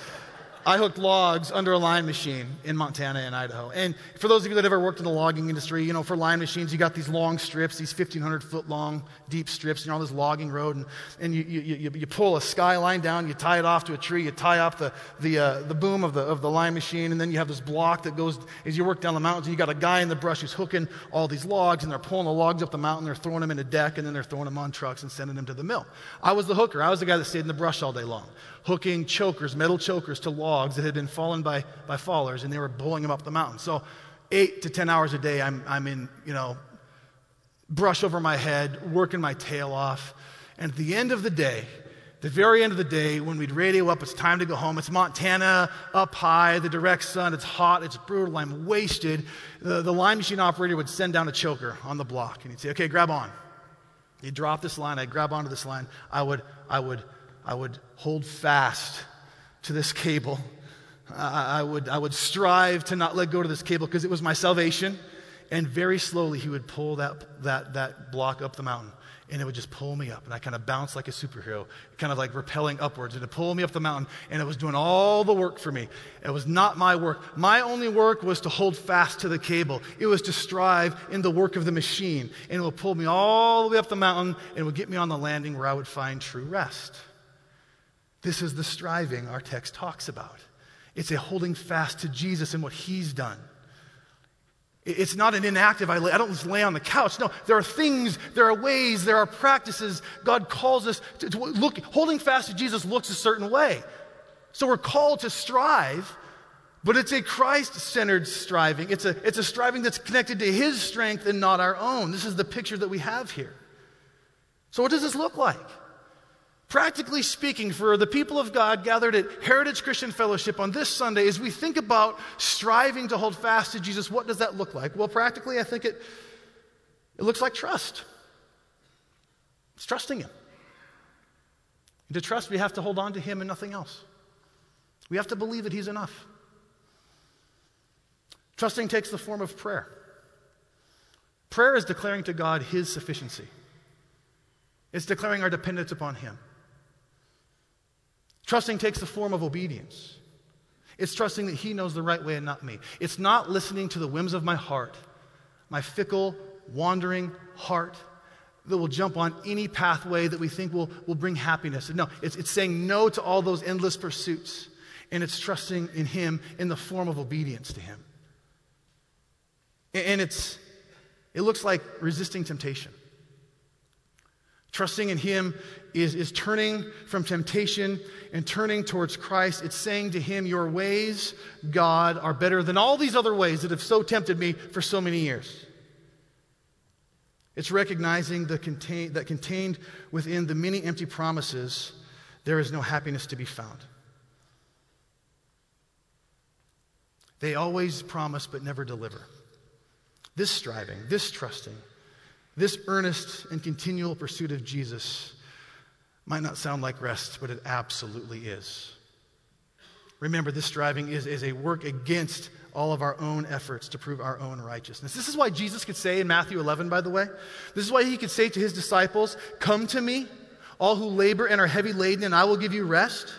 I 0.68 0.76
hooked 0.76 0.98
logs 0.98 1.50
under 1.50 1.72
a 1.72 1.78
line 1.78 2.04
machine 2.04 2.46
in 2.62 2.76
Montana 2.76 3.20
and 3.20 3.35
Idaho. 3.35 3.70
And 3.70 3.94
for 4.18 4.28
those 4.28 4.44
of 4.44 4.50
you 4.50 4.54
that 4.57 4.66
ever 4.66 4.78
worked 4.78 4.98
in 4.98 5.07
the 5.07 5.11
logging 5.11 5.48
industry, 5.48 5.83
you 5.83 5.94
know, 5.94 6.02
for 6.02 6.14
line 6.14 6.40
machines, 6.40 6.72
you 6.72 6.78
got 6.78 6.94
these 6.94 7.09
long 7.09 7.38
strips, 7.38 7.78
these 7.78 7.98
1,500 7.98 8.44
foot 8.44 8.68
long 8.68 9.02
deep 9.31 9.48
strips, 9.48 9.87
you 9.87 9.88
know, 9.88 9.94
on 9.94 10.02
this 10.02 10.11
logging 10.11 10.50
road. 10.50 10.76
And, 10.76 10.85
and 11.20 11.35
you, 11.35 11.42
you, 11.44 11.61
you, 11.74 11.90
you 11.94 12.07
pull 12.07 12.37
a 12.37 12.42
skyline 12.42 13.00
down, 13.00 13.26
you 13.26 13.33
tie 13.33 13.59
it 13.59 13.64
off 13.64 13.85
to 13.85 13.94
a 13.94 13.96
tree, 13.96 14.24
you 14.24 14.31
tie 14.31 14.59
up 14.59 14.76
the, 14.76 14.92
the, 15.20 15.38
uh, 15.38 15.62
the 15.62 15.74
boom 15.74 16.04
of 16.04 16.12
the, 16.12 16.20
of 16.20 16.42
the 16.42 16.50
line 16.50 16.74
machine, 16.74 17.12
and 17.12 17.18
then 17.18 17.33
you 17.33 17.38
have 17.38 17.48
this 17.48 17.61
block 17.61 18.02
that 18.02 18.14
goes 18.14 18.38
as 18.66 18.76
you 18.76 18.85
work 18.85 19.00
down 19.00 19.14
the 19.14 19.20
mountains. 19.20 19.46
And 19.46 19.54
you 19.54 19.57
got 19.57 19.70
a 19.70 19.74
guy 19.74 20.02
in 20.02 20.11
the 20.11 20.16
brush 20.16 20.42
who's 20.42 20.52
hooking 20.52 20.87
all 21.12 21.28
these 21.28 21.46
logs, 21.46 21.83
and 21.83 21.90
they're 21.90 21.98
pulling 21.98 22.26
the 22.26 22.33
logs 22.33 22.62
up 22.62 22.72
the 22.72 22.76
mountain, 22.76 23.07
they're 23.07 23.14
throwing 23.14 23.40
them 23.40 23.50
in 23.50 23.59
a 23.59 23.64
deck, 23.64 23.96
and 23.96 24.07
then 24.07 24.12
they're 24.12 24.22
throwing 24.22 24.44
them 24.44 24.59
on 24.59 24.70
trucks 24.70 25.02
and 25.02 25.11
sending 25.11 25.35
them 25.35 25.46
to 25.46 25.54
the 25.54 25.64
mill. 25.64 25.87
I 26.22 26.33
was 26.33 26.46
the 26.46 26.54
hooker. 26.54 26.83
I 26.83 26.90
was 26.90 27.00
the 27.00 27.07
guy 27.07 27.16
that 27.16 27.25
stayed 27.25 27.40
in 27.40 27.48
the 27.48 27.54
brush 27.54 27.83
all 27.83 27.94
day 27.94 28.04
long 28.04 28.29
hooking 28.69 29.06
chokers, 29.06 29.56
metal 29.56 29.79
chokers 29.79 30.21
to 30.21 30.29
logs 30.29 30.77
that 30.77 30.85
had 30.85 30.92
been 30.92 31.06
fallen 31.06 31.40
by, 31.40 31.64
by 31.87 31.96
fallers, 31.96 32.44
and 32.44 32.52
they 32.52 32.58
were 32.58 32.69
pulling 32.69 33.02
them 33.02 33.10
up 33.10 33.23
the 33.23 33.31
mountain. 33.31 33.58
So, 33.58 33.83
eight 34.31 34.60
to 34.60 34.69
10 34.69 34.90
hours 34.90 35.14
a 35.14 35.19
day, 35.19 35.40
I'm, 35.40 35.64
I'm 35.66 35.87
in, 35.87 36.06
you 36.27 36.35
know, 36.35 36.58
brush 37.71 38.04
over 38.04 38.21
my 38.21 38.37
head, 38.37 38.92
working 38.92 39.23
my 39.23 39.33
tail 39.33 39.73
off. 39.73 40.12
And 40.58 40.71
at 40.71 40.77
the 40.77 40.94
end 40.94 41.12
of 41.12 41.23
the 41.23 41.31
day, 41.31 41.64
the 42.21 42.29
very 42.29 42.62
end 42.62 42.73
of 42.73 42.77
the 42.77 42.85
day, 42.85 43.21
when 43.21 43.38
we'd 43.38 43.52
radio 43.52 43.88
up, 43.88 44.02
it's 44.02 44.12
time 44.12 44.38
to 44.40 44.44
go 44.44 44.54
home. 44.54 44.77
It's 44.77 44.90
Montana, 44.90 45.71
up 45.94 46.14
high, 46.14 46.58
the 46.58 46.69
direct 46.69 47.04
sun, 47.04 47.33
it's 47.33 47.44
hot, 47.44 47.83
it's 47.83 47.96
brutal, 47.96 48.37
I'm 48.37 48.66
wasted. 48.66 49.25
The, 49.62 49.81
the 49.81 49.94
line 49.94 50.19
machine 50.19 50.40
operator 50.40 50.77
would 50.77 50.90
send 50.90 51.14
down 51.14 51.27
a 51.27 51.33
choker 51.33 51.79
on 51.85 51.96
the 51.96 52.04
block, 52.04 52.40
and 52.42 52.52
he'd 52.52 52.60
say, 52.60 52.69
Okay, 52.71 52.87
grab 52.87 53.10
on. 53.10 53.31
He'd 54.21 54.35
drop 54.35 54.60
this 54.60 54.77
line, 54.77 54.98
I'd 54.98 55.08
grab 55.08 55.33
onto 55.33 55.48
this 55.48 55.64
line. 55.64 55.87
I 56.12 56.23
would, 56.23 56.42
I 56.69 56.81
would 56.81 57.02
I 57.49 57.55
would 57.55 57.79
hold 57.96 58.25
fast 58.25 59.03
to 59.63 59.73
this 59.73 59.92
cable 59.92 60.38
I, 61.17 61.63
would, 61.63 61.88
I 61.88 61.99
would 61.99 62.15
strive 62.15 62.85
to 62.85 62.96
not 62.96 63.17
let 63.17 63.31
go 63.31 63.40
of 63.40 63.49
this 63.49 63.63
cable 63.63 63.87
because 63.87 64.05
it 64.05 64.11
was 64.11 64.23
my 64.23 64.33
salvation. 64.33 64.99
And 65.51 65.67
very 65.67 65.99
slowly, 65.99 66.38
he 66.38 66.49
would 66.49 66.67
pull 66.67 66.96
that, 66.96 67.42
that, 67.42 67.75
that 67.75 68.13
block 68.13 68.42
up 68.42 68.57
the 68.57 68.63
mountain 68.63 68.92
and 69.31 69.42
it 69.42 69.44
would 69.44 69.55
just 69.55 69.71
pull 69.71 69.94
me 69.94 70.11
up. 70.11 70.25
And 70.25 70.33
I 70.33 70.38
kind 70.38 70.57
of 70.57 70.65
bounced 70.65 70.96
like 70.96 71.07
a 71.07 71.11
superhero, 71.11 71.67
kind 71.99 72.11
of 72.11 72.17
like 72.17 72.33
rappelling 72.33 72.81
upwards. 72.81 73.15
And 73.15 73.23
it 73.23 73.31
pulled 73.31 73.59
me 73.59 73.63
up 73.63 73.73
the 73.73 73.81
mountain, 73.81 74.07
and 74.31 74.40
it 74.40 74.46
was 74.46 74.57
doing 74.57 74.75
all 74.75 75.23
the 75.23 75.35
work 75.35 75.59
for 75.59 75.71
me. 75.71 75.87
It 76.25 76.31
was 76.31 76.46
not 76.46 76.79
my 76.79 76.96
work. 76.96 77.37
My 77.37 77.61
only 77.61 77.88
work 77.88 78.23
was 78.23 78.40
to 78.42 78.49
hold 78.49 78.75
fast 78.75 79.21
to 79.21 79.29
the 79.29 79.38
cable, 79.38 79.83
it 79.99 80.07
was 80.07 80.23
to 80.23 80.33
strive 80.33 80.99
in 81.11 81.21
the 81.21 81.31
work 81.31 81.57
of 81.57 81.67
the 81.67 81.73
machine. 81.73 82.31
And 82.49 82.59
it 82.59 82.65
would 82.65 82.77
pull 82.77 82.94
me 82.94 83.05
all 83.05 83.69
the 83.69 83.75
way 83.75 83.79
up 83.79 83.90
the 83.90 83.96
mountain, 83.96 84.35
and 84.49 84.59
it 84.59 84.63
would 84.63 84.75
get 84.75 84.88
me 84.88 84.96
on 84.96 85.11
the 85.11 85.19
landing 85.19 85.59
where 85.59 85.67
I 85.67 85.75
would 85.75 85.87
find 85.87 86.23
true 86.23 86.44
rest. 86.44 86.94
This 88.29 88.42
is 88.42 88.54
the 88.54 88.62
striving 88.62 89.26
our 89.26 89.40
text 89.40 89.72
talks 89.72 90.10
about. 90.10 90.37
It's 90.94 91.10
a 91.10 91.16
holding 91.16 91.54
fast 91.54 92.00
to 92.00 92.10
Jesus 92.10 92.52
and 92.52 92.62
what 92.62 92.74
he's 92.74 93.14
done. 93.14 93.38
It's 94.85 95.16
not 95.16 95.35
an 95.35 95.46
inactive, 95.46 95.88
I, 95.88 95.96
lay, 95.96 96.12
I 96.12 96.18
don't 96.18 96.29
just 96.29 96.44
lay 96.44 96.62
on 96.62 96.74
the 96.74 96.81
couch. 96.81 97.18
No, 97.18 97.31
there 97.46 97.56
are 97.56 97.62
things, 97.62 98.18
there 98.35 98.44
are 98.44 98.54
ways, 98.54 99.06
there 99.06 99.16
are 99.16 99.24
practices. 99.24 100.02
God 100.24 100.50
calls 100.50 100.87
us 100.87 101.00
to, 101.20 101.31
to 101.31 101.38
look, 101.38 101.79
holding 101.79 102.18
fast 102.18 102.48
to 102.48 102.54
Jesus 102.54 102.85
looks 102.85 103.08
a 103.08 103.14
certain 103.14 103.48
way. 103.48 103.83
So 104.52 104.66
we're 104.66 104.76
called 104.76 105.20
to 105.20 105.31
strive, 105.31 106.14
but 106.85 106.98
it's 106.98 107.12
a 107.12 107.22
Christ 107.22 107.76
centered 107.76 108.29
striving. 108.29 108.90
It's 108.90 109.06
a, 109.06 109.16
it's 109.26 109.38
a 109.38 109.42
striving 109.42 109.81
that's 109.81 109.96
connected 109.96 110.38
to 110.40 110.52
His 110.52 110.79
strength 110.83 111.24
and 111.24 111.40
not 111.40 111.60
our 111.60 111.76
own. 111.76 112.10
This 112.10 112.26
is 112.26 112.37
the 112.37 112.44
picture 112.44 112.76
that 112.76 112.90
we 112.90 112.98
have 112.98 113.31
here. 113.31 113.54
So, 114.70 114.83
what 114.83 114.90
does 114.90 115.00
this 115.00 115.14
look 115.14 115.38
like? 115.38 115.56
Practically 116.69 117.23
speaking, 117.23 117.73
for 117.73 117.96
the 117.96 118.06
people 118.06 118.38
of 118.38 118.52
God 118.52 118.85
gathered 118.85 119.14
at 119.14 119.27
Heritage 119.42 119.83
Christian 119.83 120.10
Fellowship 120.10 120.60
on 120.60 120.71
this 120.71 120.90
Sunday, 120.90 121.27
as 121.27 121.40
we 121.40 121.50
think 121.50 121.79
about 121.79 122.19
striving 122.37 123.08
to 123.08 123.16
hold 123.16 123.35
fast 123.35 123.73
to 123.73 123.81
Jesus, 123.81 124.10
what 124.10 124.27
does 124.27 124.38
that 124.38 124.56
look 124.56 124.75
like? 124.75 124.94
Well, 124.94 125.08
practically, 125.08 125.58
I 125.58 125.64
think 125.64 125.87
it, 125.87 126.02
it 127.16 127.23
looks 127.23 127.40
like 127.40 127.54
trust. 127.54 128.04
It's 129.77 129.87
trusting 129.87 130.21
Him. 130.21 130.29
And 132.08 132.14
to 132.14 132.21
trust, 132.21 132.50
we 132.50 132.58
have 132.58 132.75
to 132.75 132.83
hold 132.83 132.98
on 132.98 133.14
to 133.14 133.21
Him 133.21 133.40
and 133.40 133.48
nothing 133.48 133.73
else. 133.73 134.04
We 135.08 135.16
have 135.16 135.29
to 135.29 135.37
believe 135.37 135.64
that 135.64 135.73
He's 135.73 135.88
enough. 135.88 136.27
Trusting 138.58 138.88
takes 138.88 139.10
the 139.10 139.19
form 139.19 139.40
of 139.40 139.56
prayer. 139.56 139.88
Prayer 141.48 141.77
is 141.77 141.87
declaring 141.87 142.25
to 142.25 142.35
God 142.35 142.60
His 142.60 142.92
sufficiency, 142.92 143.48
it's 144.92 145.06
declaring 145.06 145.42
our 145.42 145.48
dependence 145.48 145.92
upon 145.92 146.14
Him. 146.16 146.38
Trusting 148.49 148.79
takes 148.79 148.99
the 148.99 149.05
form 149.05 149.35
of 149.35 149.42
obedience. 149.42 150.17
It's 150.96 151.15
trusting 151.15 151.44
that 151.46 151.55
He 151.55 151.75
knows 151.75 151.92
the 151.92 152.03
right 152.03 152.25
way 152.25 152.35
and 152.35 152.46
not 152.46 152.63
me. 152.63 152.79
It's 152.99 153.19
not 153.19 153.51
listening 153.51 153.90
to 153.90 153.99
the 153.99 154.09
whims 154.09 154.33
of 154.33 154.42
my 154.42 154.55
heart, 154.55 154.96
my 155.69 155.83
fickle, 155.83 156.35
wandering 156.73 157.31
heart 157.57 157.99
that 158.65 158.79
will 158.79 158.88
jump 158.88 159.19
on 159.19 159.35
any 159.44 159.69
pathway 159.69 160.29
that 160.29 160.40
we 160.40 160.49
think 160.49 160.73
will, 160.73 160.88
will 161.07 161.15
bring 161.15 161.37
happiness. 161.37 161.90
No, 161.90 162.09
it's, 162.23 162.37
it's 162.37 162.51
saying 162.51 162.87
no 162.87 163.11
to 163.11 163.21
all 163.21 163.42
those 163.42 163.63
endless 163.63 163.99
pursuits, 163.99 164.71
and 165.13 165.23
it's 165.23 165.38
trusting 165.38 165.90
in 165.94 166.07
Him 166.07 166.40
in 166.59 166.69
the 166.69 166.77
form 166.77 167.09
of 167.09 167.19
obedience 167.19 167.75
to 167.75 167.81
Him. 167.81 168.03
And 169.92 170.23
it's, 170.23 170.59
it 171.35 171.42
looks 171.42 171.65
like 171.65 171.83
resisting 172.01 172.44
temptation. 172.44 172.92
Trusting 174.79 175.08
in 175.08 175.18
Him 175.18 175.56
is, 175.92 176.14
is 176.14 176.31
turning 176.31 176.85
from 177.08 177.24
temptation 177.24 177.98
and 178.33 178.46
turning 178.46 178.85
towards 178.85 179.16
Christ. 179.16 179.64
It's 179.64 179.74
saying 179.74 180.12
to 180.12 180.20
Him, 180.20 180.46
Your 180.46 180.70
ways, 180.70 181.35
God, 181.68 182.16
are 182.16 182.33
better 182.33 182.62
than 182.62 182.76
all 182.76 182.96
these 182.96 183.16
other 183.16 183.35
ways 183.35 183.62
that 183.62 183.72
have 183.72 183.83
so 183.83 184.04
tempted 184.04 184.38
me 184.38 184.52
for 184.52 184.81
so 184.81 185.00
many 185.00 185.18
years. 185.18 185.66
It's 187.56 187.72
recognizing 187.72 188.46
the 188.46 188.56
contain, 188.56 189.14
that 189.14 189.26
contained 189.26 189.81
within 190.12 190.46
the 190.46 190.54
many 190.54 190.81
empty 190.85 191.06
promises, 191.06 191.90
there 192.44 192.60
is 192.60 192.70
no 192.70 192.81
happiness 192.81 193.26
to 193.26 193.35
be 193.35 193.44
found. 193.44 193.81
They 197.40 197.56
always 197.56 198.00
promise 198.00 198.46
but 198.46 198.62
never 198.62 198.85
deliver. 198.85 199.22
This 200.37 200.52
striving, 200.52 200.98
this 201.08 201.33
trusting, 201.33 201.74
this 202.59 202.79
earnest 202.87 203.46
and 203.50 203.63
continual 203.63 204.15
pursuit 204.15 204.52
of 204.52 204.65
Jesus 204.65 205.33
might 206.27 206.42
not 206.42 206.56
sound 206.56 206.83
like 206.83 207.00
rest, 207.00 207.38
but 207.40 207.50
it 207.50 207.61
absolutely 207.65 208.40
is. 208.40 208.92
Remember, 210.21 210.50
this 210.50 210.67
striving 210.67 211.09
is, 211.09 211.27
is 211.27 211.44
a 211.44 211.52
work 211.52 211.85
against 211.85 212.50
all 212.75 212.92
of 212.92 213.02
our 213.02 213.19
own 213.21 213.46
efforts 213.46 213.88
to 213.88 213.98
prove 213.98 214.21
our 214.21 214.38
own 214.40 214.61
righteousness. 214.61 215.15
This 215.15 215.29
is 215.29 215.37
why 215.37 215.50
Jesus 215.50 215.85
could 215.85 215.96
say 215.96 216.21
in 216.21 216.27
Matthew 216.27 216.61
11, 216.61 216.88
by 216.88 217.00
the 217.00 217.11
way, 217.11 217.27
this 217.75 217.85
is 217.85 217.92
why 217.92 218.04
he 218.04 218.17
could 218.17 218.31
say 218.31 218.48
to 218.48 218.61
his 218.61 218.73
disciples, 218.73 219.37
Come 219.61 219.87
to 219.88 220.00
me, 220.00 220.27
all 220.79 220.96
who 220.96 221.06
labor 221.06 221.46
and 221.46 221.61
are 221.61 221.67
heavy 221.67 221.92
laden, 221.92 222.25
and 222.25 222.35
I 222.35 222.44
will 222.44 222.56
give 222.56 222.75
you 222.75 222.85
rest. 222.85 223.33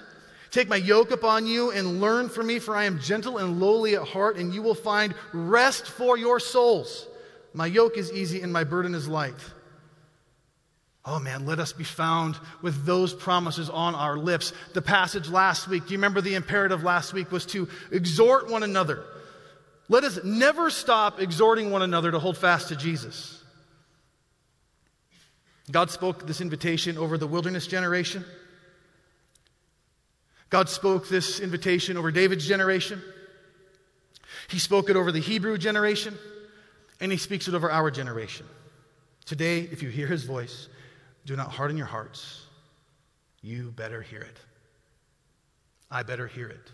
Take 0.52 0.68
my 0.68 0.78
yoke 0.78 1.12
upon 1.12 1.46
you 1.46 1.72
and 1.72 2.02
learn 2.02 2.28
from 2.28 2.48
me, 2.48 2.60
for 2.60 2.76
I 2.76 2.86
am 2.86 3.00
gentle 3.00 3.38
and 3.38 3.60
lowly 3.60 3.96
at 3.96 4.08
heart, 4.08 4.38
and 4.38 4.54
you 4.54 4.62
will 4.62 4.76
find 4.76 5.14
rest 5.32 5.88
for 5.88 6.18
your 6.18 6.40
souls. 6.40 7.06
My 7.54 7.66
yoke 7.66 7.98
is 7.98 8.12
easy 8.12 8.42
and 8.42 8.54
my 8.54 8.64
burden 8.64 8.94
is 8.94 9.08
light. 9.08 9.36
Oh 11.06 11.20
man, 11.20 11.46
let 11.46 11.60
us 11.60 11.74
be 11.74 11.84
found 11.84 12.38
with 12.62 12.86
those 12.86 13.14
promises 13.14 13.70
on 13.70 13.96
our 13.96 14.18
lips. 14.18 14.54
The 14.74 14.82
passage 14.82 15.30
last 15.30 15.68
week, 15.68 15.88
do 15.88 15.94
you 15.94 15.98
remember 15.98 16.22
the 16.22 16.36
imperative 16.36 16.84
last 16.84 17.14
week 17.14 17.32
was 17.32 17.46
to 17.48 17.68
exhort 17.92 18.50
one 18.50 18.64
another? 18.64 19.04
Let 19.88 20.04
us 20.04 20.20
never 20.24 20.70
stop 20.70 21.20
exhorting 21.20 21.72
one 21.72 21.82
another 21.82 22.12
to 22.12 22.20
hold 22.20 22.38
fast 22.38 22.68
to 22.68 22.76
Jesus. 22.76 23.42
God 25.72 25.90
spoke 25.90 26.28
this 26.28 26.42
invitation 26.42 26.98
over 26.98 27.18
the 27.18 27.28
wilderness 27.28 27.66
generation. 27.66 28.26
God 30.50 30.68
spoke 30.68 31.10
this 31.10 31.40
invitation 31.40 31.96
over 31.98 32.12
David's 32.12 32.48
generation. 32.48 33.02
He 34.50 34.60
spoke 34.60 34.90
it 34.90 34.96
over 34.96 35.12
the 35.12 35.20
Hebrew 35.20 35.58
generation 35.58 36.18
and 37.00 37.12
he 37.12 37.18
speaks 37.18 37.48
it 37.48 37.54
over 37.54 37.72
our 37.72 37.92
generation. 37.92 38.46
Today, 39.26 39.62
if 39.72 39.84
you 39.84 39.90
hear 39.90 40.08
his 40.08 40.24
voice, 40.24 40.68
do 41.26 41.36
not 41.36 41.52
harden 41.52 41.78
your 41.78 41.86
hearts. 41.86 42.42
You 43.42 43.72
better 43.72 44.02
hear 44.02 44.22
it. 44.22 44.38
I 45.92 46.04
better 46.04 46.28
hear 46.28 46.48
it. 46.48 46.72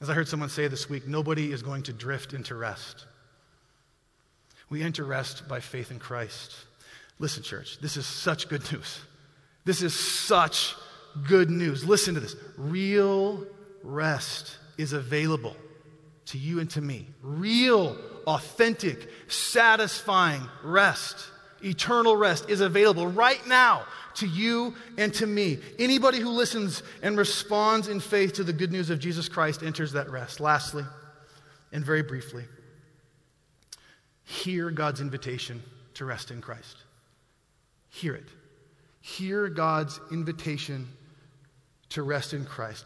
As 0.00 0.08
I 0.08 0.14
heard 0.14 0.28
someone 0.28 0.48
say 0.48 0.66
this 0.68 0.88
week, 0.88 1.06
nobody 1.06 1.52
is 1.52 1.62
going 1.62 1.82
to 1.84 1.92
drift 1.92 2.32
into 2.32 2.54
rest. 2.54 3.06
We 4.70 4.82
enter 4.82 5.04
rest 5.04 5.46
by 5.48 5.60
faith 5.60 5.90
in 5.90 5.98
Christ. 5.98 6.54
Listen, 7.18 7.42
church, 7.42 7.78
this 7.80 7.96
is 7.96 8.06
such 8.06 8.48
good 8.48 8.70
news. 8.72 9.00
This 9.64 9.82
is 9.82 9.94
such 9.94 10.74
good 11.28 11.50
news. 11.50 11.84
Listen 11.84 12.14
to 12.14 12.20
this. 12.20 12.34
Real 12.56 13.46
rest 13.82 14.56
is 14.78 14.92
available 14.92 15.54
to 16.30 16.38
you 16.38 16.60
and 16.60 16.70
to 16.70 16.80
me. 16.80 17.06
Real, 17.22 17.96
authentic, 18.26 19.08
satisfying 19.28 20.42
rest, 20.62 21.28
eternal 21.62 22.16
rest 22.16 22.48
is 22.48 22.60
available 22.60 23.06
right 23.06 23.44
now 23.46 23.84
to 24.14 24.26
you 24.26 24.74
and 24.96 25.12
to 25.14 25.26
me. 25.26 25.58
Anybody 25.78 26.18
who 26.18 26.30
listens 26.30 26.82
and 27.02 27.16
responds 27.16 27.88
in 27.88 28.00
faith 28.00 28.34
to 28.34 28.44
the 28.44 28.52
good 28.52 28.72
news 28.72 28.90
of 28.90 28.98
Jesus 28.98 29.28
Christ 29.28 29.62
enters 29.62 29.92
that 29.92 30.10
rest. 30.10 30.40
Lastly, 30.40 30.84
and 31.72 31.84
very 31.84 32.02
briefly, 32.02 32.44
hear 34.24 34.70
God's 34.70 35.00
invitation 35.00 35.62
to 35.94 36.04
rest 36.04 36.30
in 36.30 36.40
Christ. 36.40 36.76
Hear 37.88 38.14
it. 38.14 38.28
Hear 39.00 39.48
God's 39.48 40.00
invitation 40.12 40.88
to 41.90 42.02
rest 42.02 42.34
in 42.34 42.44
Christ. 42.44 42.84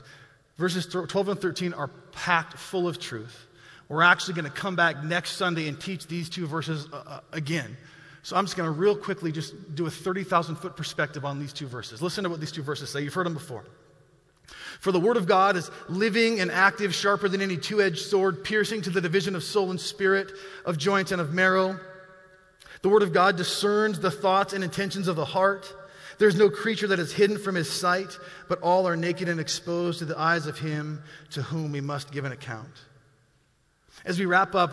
Verses 0.56 0.86
12 0.86 1.28
and 1.28 1.40
13 1.40 1.72
are 1.74 1.88
packed 2.12 2.56
full 2.58 2.86
of 2.86 2.98
truth. 2.98 3.46
We're 3.88 4.02
actually 4.02 4.34
going 4.34 4.44
to 4.46 4.50
come 4.50 4.76
back 4.76 5.02
next 5.04 5.32
Sunday 5.32 5.68
and 5.68 5.78
teach 5.78 6.06
these 6.06 6.28
two 6.28 6.46
verses 6.46 6.88
uh, 6.92 7.02
uh 7.06 7.20
again. 7.32 7.76
So 8.22 8.36
I'm 8.36 8.46
just 8.46 8.56
going 8.56 8.66
to 8.66 8.70
real 8.70 8.96
quickly 8.96 9.32
just 9.32 9.74
do 9.74 9.84
a 9.86 9.90
30,000 9.90 10.56
foot 10.56 10.76
perspective 10.76 11.26
on 11.26 11.38
these 11.38 11.52
two 11.52 11.66
verses. 11.66 12.00
Listen 12.00 12.24
to 12.24 12.30
what 12.30 12.40
these 12.40 12.52
two 12.52 12.62
verses 12.62 12.88
say. 12.88 13.02
You've 13.02 13.12
heard 13.12 13.26
them 13.26 13.34
before. 13.34 13.64
For 14.80 14.92
the 14.92 15.00
word 15.00 15.16
of 15.16 15.26
God 15.26 15.56
is 15.56 15.70
living 15.88 16.40
and 16.40 16.50
active, 16.50 16.94
sharper 16.94 17.28
than 17.28 17.42
any 17.42 17.56
two 17.56 17.82
edged 17.82 17.98
sword, 17.98 18.44
piercing 18.44 18.82
to 18.82 18.90
the 18.90 19.00
division 19.00 19.36
of 19.36 19.42
soul 19.42 19.70
and 19.70 19.80
spirit, 19.80 20.32
of 20.64 20.78
joints 20.78 21.12
and 21.12 21.20
of 21.20 21.34
marrow. 21.34 21.78
The 22.82 22.88
word 22.88 23.02
of 23.02 23.12
God 23.12 23.36
discerns 23.36 24.00
the 24.00 24.10
thoughts 24.10 24.52
and 24.52 24.64
intentions 24.64 25.08
of 25.08 25.16
the 25.16 25.24
heart. 25.24 25.74
There's 26.18 26.36
no 26.36 26.48
creature 26.50 26.86
that 26.88 26.98
is 26.98 27.12
hidden 27.12 27.38
from 27.38 27.54
his 27.54 27.70
sight, 27.70 28.18
but 28.48 28.60
all 28.60 28.86
are 28.86 28.96
naked 28.96 29.28
and 29.28 29.40
exposed 29.40 29.98
to 30.00 30.04
the 30.04 30.18
eyes 30.18 30.46
of 30.46 30.58
him 30.58 31.02
to 31.30 31.42
whom 31.42 31.72
we 31.72 31.80
must 31.80 32.12
give 32.12 32.24
an 32.24 32.32
account. 32.32 32.72
As 34.04 34.18
we 34.18 34.26
wrap 34.26 34.54
up 34.54 34.72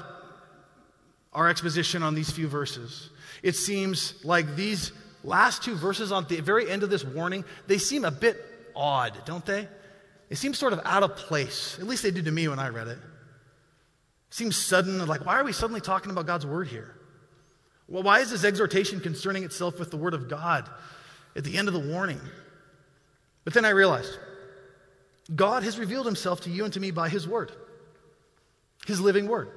our 1.34 1.50
exposition 1.50 2.04
on 2.04 2.16
these 2.16 2.30
few 2.30 2.48
verses, 2.48 3.10
it 3.44 3.56
seems 3.56 4.24
like 4.24 4.56
these 4.56 4.92
last 5.24 5.64
two 5.64 5.76
verses 5.76 6.12
on 6.12 6.26
the 6.28 6.42
very 6.42 6.70
end 6.70 6.84
of 6.84 6.90
this 6.90 7.04
warning, 7.04 7.46
they 7.68 7.78
seem 7.78 8.06
a 8.06 8.12
bit 8.12 8.38
odd, 8.76 9.14
don't 9.26 9.46
they? 9.46 9.68
it 10.32 10.38
seems 10.38 10.58
sort 10.58 10.72
of 10.72 10.80
out 10.86 11.04
of 11.04 11.18
place. 11.18 11.78
At 11.78 11.86
least 11.86 12.04
they 12.04 12.10
did 12.10 12.24
to 12.24 12.32
me 12.32 12.48
when 12.48 12.58
I 12.58 12.70
read 12.70 12.88
it. 12.88 12.98
It 12.98 14.34
seems 14.34 14.56
sudden, 14.56 15.06
like, 15.06 15.26
why 15.26 15.38
are 15.38 15.44
we 15.44 15.52
suddenly 15.52 15.82
talking 15.82 16.10
about 16.10 16.26
God's 16.26 16.46
word 16.46 16.70
here? 16.70 16.96
Well, 17.90 18.02
why 18.02 18.22
is 18.22 18.32
this 18.32 18.46
exhortation 18.46 19.02
concerning 19.02 19.44
itself 19.44 19.78
with 19.78 19.92
the 19.92 19.98
word 19.98 20.14
of 20.14 20.30
God 20.30 20.70
at 21.36 21.44
the 21.44 21.58
end 21.58 21.68
of 21.68 21.74
the 21.74 21.80
warning? 21.80 22.20
But 23.44 23.54
then 23.54 23.66
I 23.66 23.70
realized 23.70 24.18
God 25.34 25.64
has 25.64 25.80
revealed 25.80 26.06
himself 26.06 26.42
to 26.42 26.50
you 26.50 26.64
and 26.64 26.74
to 26.74 26.80
me 26.80 26.92
by 26.92 27.10
his 27.10 27.28
word, 27.28 27.52
his 28.86 29.00
living 29.00 29.28
word. 29.28 29.50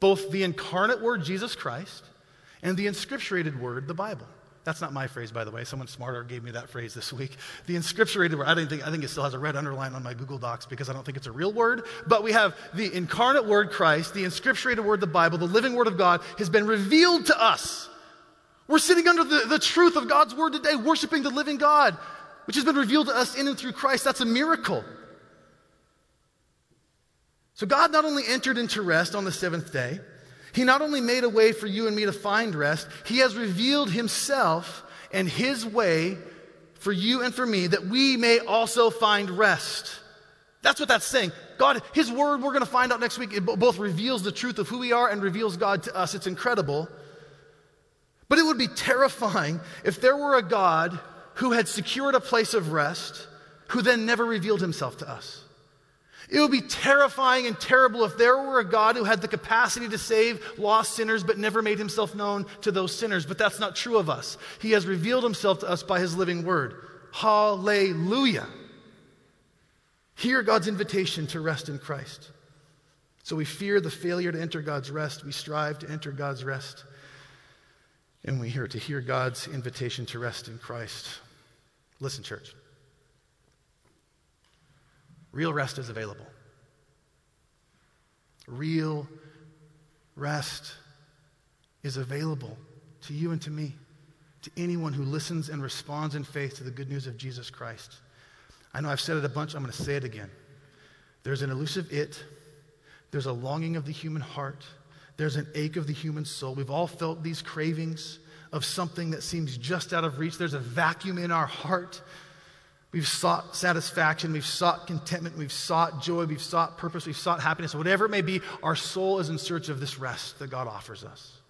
Both 0.00 0.30
the 0.30 0.42
incarnate 0.42 1.00
word, 1.00 1.22
Jesus 1.22 1.54
Christ, 1.54 2.04
and 2.62 2.76
the 2.76 2.86
inscripturated 2.86 3.58
word, 3.58 3.86
the 3.86 3.94
Bible. 3.94 4.26
That's 4.64 4.80
not 4.80 4.92
my 4.92 5.08
phrase, 5.08 5.32
by 5.32 5.42
the 5.42 5.50
way. 5.50 5.64
Someone 5.64 5.88
smarter 5.88 6.22
gave 6.22 6.44
me 6.44 6.52
that 6.52 6.68
phrase 6.68 6.94
this 6.94 7.12
week. 7.12 7.36
The 7.66 7.74
inscripturated 7.74 8.36
word. 8.36 8.46
I 8.46 8.54
didn't 8.54 8.70
think. 8.70 8.86
I 8.86 8.90
think 8.92 9.02
it 9.02 9.08
still 9.08 9.24
has 9.24 9.34
a 9.34 9.38
red 9.38 9.56
underline 9.56 9.94
on 9.94 10.04
my 10.04 10.14
Google 10.14 10.38
Docs 10.38 10.66
because 10.66 10.88
I 10.88 10.92
don't 10.92 11.04
think 11.04 11.16
it's 11.16 11.26
a 11.26 11.32
real 11.32 11.52
word. 11.52 11.82
But 12.06 12.22
we 12.22 12.30
have 12.30 12.54
the 12.74 12.92
incarnate 12.94 13.46
word, 13.46 13.70
Christ, 13.70 14.14
the 14.14 14.22
inscripturated 14.22 14.84
word, 14.84 15.00
the 15.00 15.06
Bible, 15.08 15.38
the 15.38 15.46
living 15.46 15.74
word 15.74 15.88
of 15.88 15.98
God 15.98 16.20
has 16.38 16.48
been 16.48 16.66
revealed 16.66 17.26
to 17.26 17.42
us. 17.42 17.88
We're 18.72 18.78
sitting 18.78 19.06
under 19.06 19.22
the, 19.22 19.40
the 19.48 19.58
truth 19.58 19.96
of 19.96 20.08
God's 20.08 20.34
word 20.34 20.54
today, 20.54 20.76
worshiping 20.76 21.22
the 21.22 21.28
living 21.28 21.58
God, 21.58 21.94
which 22.46 22.56
has 22.56 22.64
been 22.64 22.74
revealed 22.74 23.08
to 23.08 23.14
us 23.14 23.34
in 23.34 23.46
and 23.46 23.58
through 23.58 23.72
Christ. 23.72 24.02
That's 24.02 24.22
a 24.22 24.24
miracle. 24.24 24.82
So 27.52 27.66
God 27.66 27.92
not 27.92 28.06
only 28.06 28.22
entered 28.26 28.56
into 28.56 28.80
rest 28.80 29.14
on 29.14 29.26
the 29.26 29.30
seventh 29.30 29.74
day. 29.74 30.00
He 30.54 30.64
not 30.64 30.80
only 30.80 31.02
made 31.02 31.22
a 31.22 31.28
way 31.28 31.52
for 31.52 31.66
you 31.66 31.86
and 31.86 31.94
me 31.94 32.06
to 32.06 32.12
find 32.12 32.54
rest, 32.54 32.88
He 33.04 33.18
has 33.18 33.36
revealed 33.36 33.90
Himself 33.90 34.84
and 35.12 35.28
His 35.28 35.66
way 35.66 36.16
for 36.76 36.92
you 36.92 37.20
and 37.20 37.34
for 37.34 37.44
me 37.44 37.66
that 37.66 37.84
we 37.84 38.16
may 38.16 38.38
also 38.38 38.88
find 38.88 39.28
rest. 39.28 40.00
That's 40.62 40.80
what 40.80 40.88
that's 40.88 41.04
saying. 41.04 41.32
God, 41.58 41.82
His 41.92 42.10
Word, 42.10 42.40
we're 42.40 42.54
going 42.54 42.60
to 42.60 42.66
find 42.66 42.90
out 42.90 43.00
next 43.00 43.18
week, 43.18 43.34
it 43.34 43.44
both 43.44 43.76
reveals 43.76 44.22
the 44.22 44.32
truth 44.32 44.58
of 44.58 44.66
who 44.70 44.78
we 44.78 44.92
are 44.92 45.10
and 45.10 45.22
reveals 45.22 45.58
God 45.58 45.82
to 45.82 45.94
us. 45.94 46.14
It's 46.14 46.26
incredible. 46.26 46.88
But 48.32 48.38
it 48.38 48.46
would 48.46 48.56
be 48.56 48.68
terrifying 48.68 49.60
if 49.84 50.00
there 50.00 50.16
were 50.16 50.36
a 50.36 50.42
God 50.42 50.98
who 51.34 51.52
had 51.52 51.68
secured 51.68 52.14
a 52.14 52.20
place 52.20 52.54
of 52.54 52.72
rest 52.72 53.26
who 53.68 53.82
then 53.82 54.06
never 54.06 54.24
revealed 54.24 54.62
Himself 54.62 54.96
to 55.00 55.10
us. 55.10 55.44
It 56.30 56.40
would 56.40 56.50
be 56.50 56.62
terrifying 56.62 57.46
and 57.46 57.60
terrible 57.60 58.04
if 58.04 58.16
there 58.16 58.38
were 58.38 58.58
a 58.58 58.64
God 58.64 58.96
who 58.96 59.04
had 59.04 59.20
the 59.20 59.28
capacity 59.28 59.86
to 59.86 59.98
save 59.98 60.42
lost 60.56 60.94
sinners 60.94 61.22
but 61.22 61.36
never 61.36 61.60
made 61.60 61.76
himself 61.76 62.14
known 62.14 62.46
to 62.62 62.72
those 62.72 62.96
sinners. 62.96 63.26
But 63.26 63.36
that's 63.36 63.60
not 63.60 63.76
true 63.76 63.98
of 63.98 64.08
us. 64.08 64.38
He 64.62 64.70
has 64.70 64.86
revealed 64.86 65.24
himself 65.24 65.58
to 65.58 65.68
us 65.68 65.82
by 65.82 66.00
his 66.00 66.16
living 66.16 66.42
word. 66.42 66.86
Hallelujah. 67.12 68.46
Hear 70.14 70.42
God's 70.42 70.68
invitation 70.68 71.26
to 71.26 71.40
rest 71.40 71.68
in 71.68 71.78
Christ. 71.78 72.30
So 73.24 73.36
we 73.36 73.44
fear 73.44 73.78
the 73.78 73.90
failure 73.90 74.32
to 74.32 74.40
enter 74.40 74.62
God's 74.62 74.90
rest. 74.90 75.22
We 75.22 75.32
strive 75.32 75.80
to 75.80 75.90
enter 75.90 76.12
God's 76.12 76.44
rest. 76.44 76.84
And 78.24 78.40
we 78.40 78.48
hear 78.48 78.68
to 78.68 78.78
hear 78.78 79.00
God's 79.00 79.48
invitation 79.48 80.06
to 80.06 80.18
rest 80.18 80.48
in 80.48 80.58
Christ. 80.58 81.08
Listen, 82.00 82.22
church. 82.22 82.54
Real 85.32 85.52
rest 85.52 85.78
is 85.78 85.88
available. 85.88 86.26
Real 88.46 89.08
rest 90.14 90.74
is 91.82 91.96
available 91.96 92.56
to 93.02 93.14
you 93.14 93.32
and 93.32 93.40
to 93.42 93.50
me, 93.50 93.74
to 94.42 94.50
anyone 94.56 94.92
who 94.92 95.02
listens 95.04 95.48
and 95.48 95.62
responds 95.62 96.14
in 96.14 96.22
faith 96.22 96.56
to 96.56 96.64
the 96.64 96.70
good 96.70 96.88
news 96.88 97.06
of 97.06 97.16
Jesus 97.16 97.50
Christ. 97.50 97.96
I 98.74 98.80
know 98.80 98.88
I've 98.88 99.00
said 99.00 99.16
it 99.16 99.24
a 99.24 99.28
bunch, 99.28 99.54
I'm 99.54 99.62
going 99.62 99.72
to 99.72 99.82
say 99.82 99.96
it 99.96 100.04
again. 100.04 100.30
There's 101.24 101.42
an 101.42 101.50
elusive 101.50 101.92
it, 101.92 102.22
there's 103.10 103.26
a 103.26 103.32
longing 103.32 103.76
of 103.76 103.84
the 103.84 103.92
human 103.92 104.22
heart, 104.22 104.64
there's 105.22 105.36
an 105.36 105.46
ache 105.54 105.76
of 105.76 105.86
the 105.86 105.92
human 105.92 106.24
soul. 106.24 106.54
We've 106.54 106.70
all 106.70 106.86
felt 106.86 107.22
these 107.22 107.40
cravings 107.40 108.18
of 108.52 108.64
something 108.64 109.12
that 109.12 109.22
seems 109.22 109.56
just 109.56 109.92
out 109.92 110.04
of 110.04 110.18
reach. 110.18 110.36
There's 110.36 110.54
a 110.54 110.58
vacuum 110.58 111.16
in 111.16 111.30
our 111.30 111.46
heart 111.46 112.02
We've 112.92 113.08
sought 113.08 113.56
satisfaction, 113.56 114.34
we've 114.34 114.44
sought 114.44 114.86
contentment, 114.86 115.38
we've 115.38 115.50
sought 115.50 116.02
joy, 116.02 116.26
we've 116.26 116.42
sought 116.42 116.76
purpose, 116.76 117.06
we've 117.06 117.16
sought 117.16 117.40
happiness. 117.40 117.74
Whatever 117.74 118.04
it 118.04 118.10
may 118.10 118.20
be, 118.20 118.42
our 118.62 118.76
soul 118.76 119.18
is 119.18 119.30
in 119.30 119.38
search 119.38 119.70
of 119.70 119.80
this 119.80 119.98
rest 119.98 120.38
that 120.40 120.50
God 120.50 120.68
offers 120.68 121.02
us. 121.02 121.40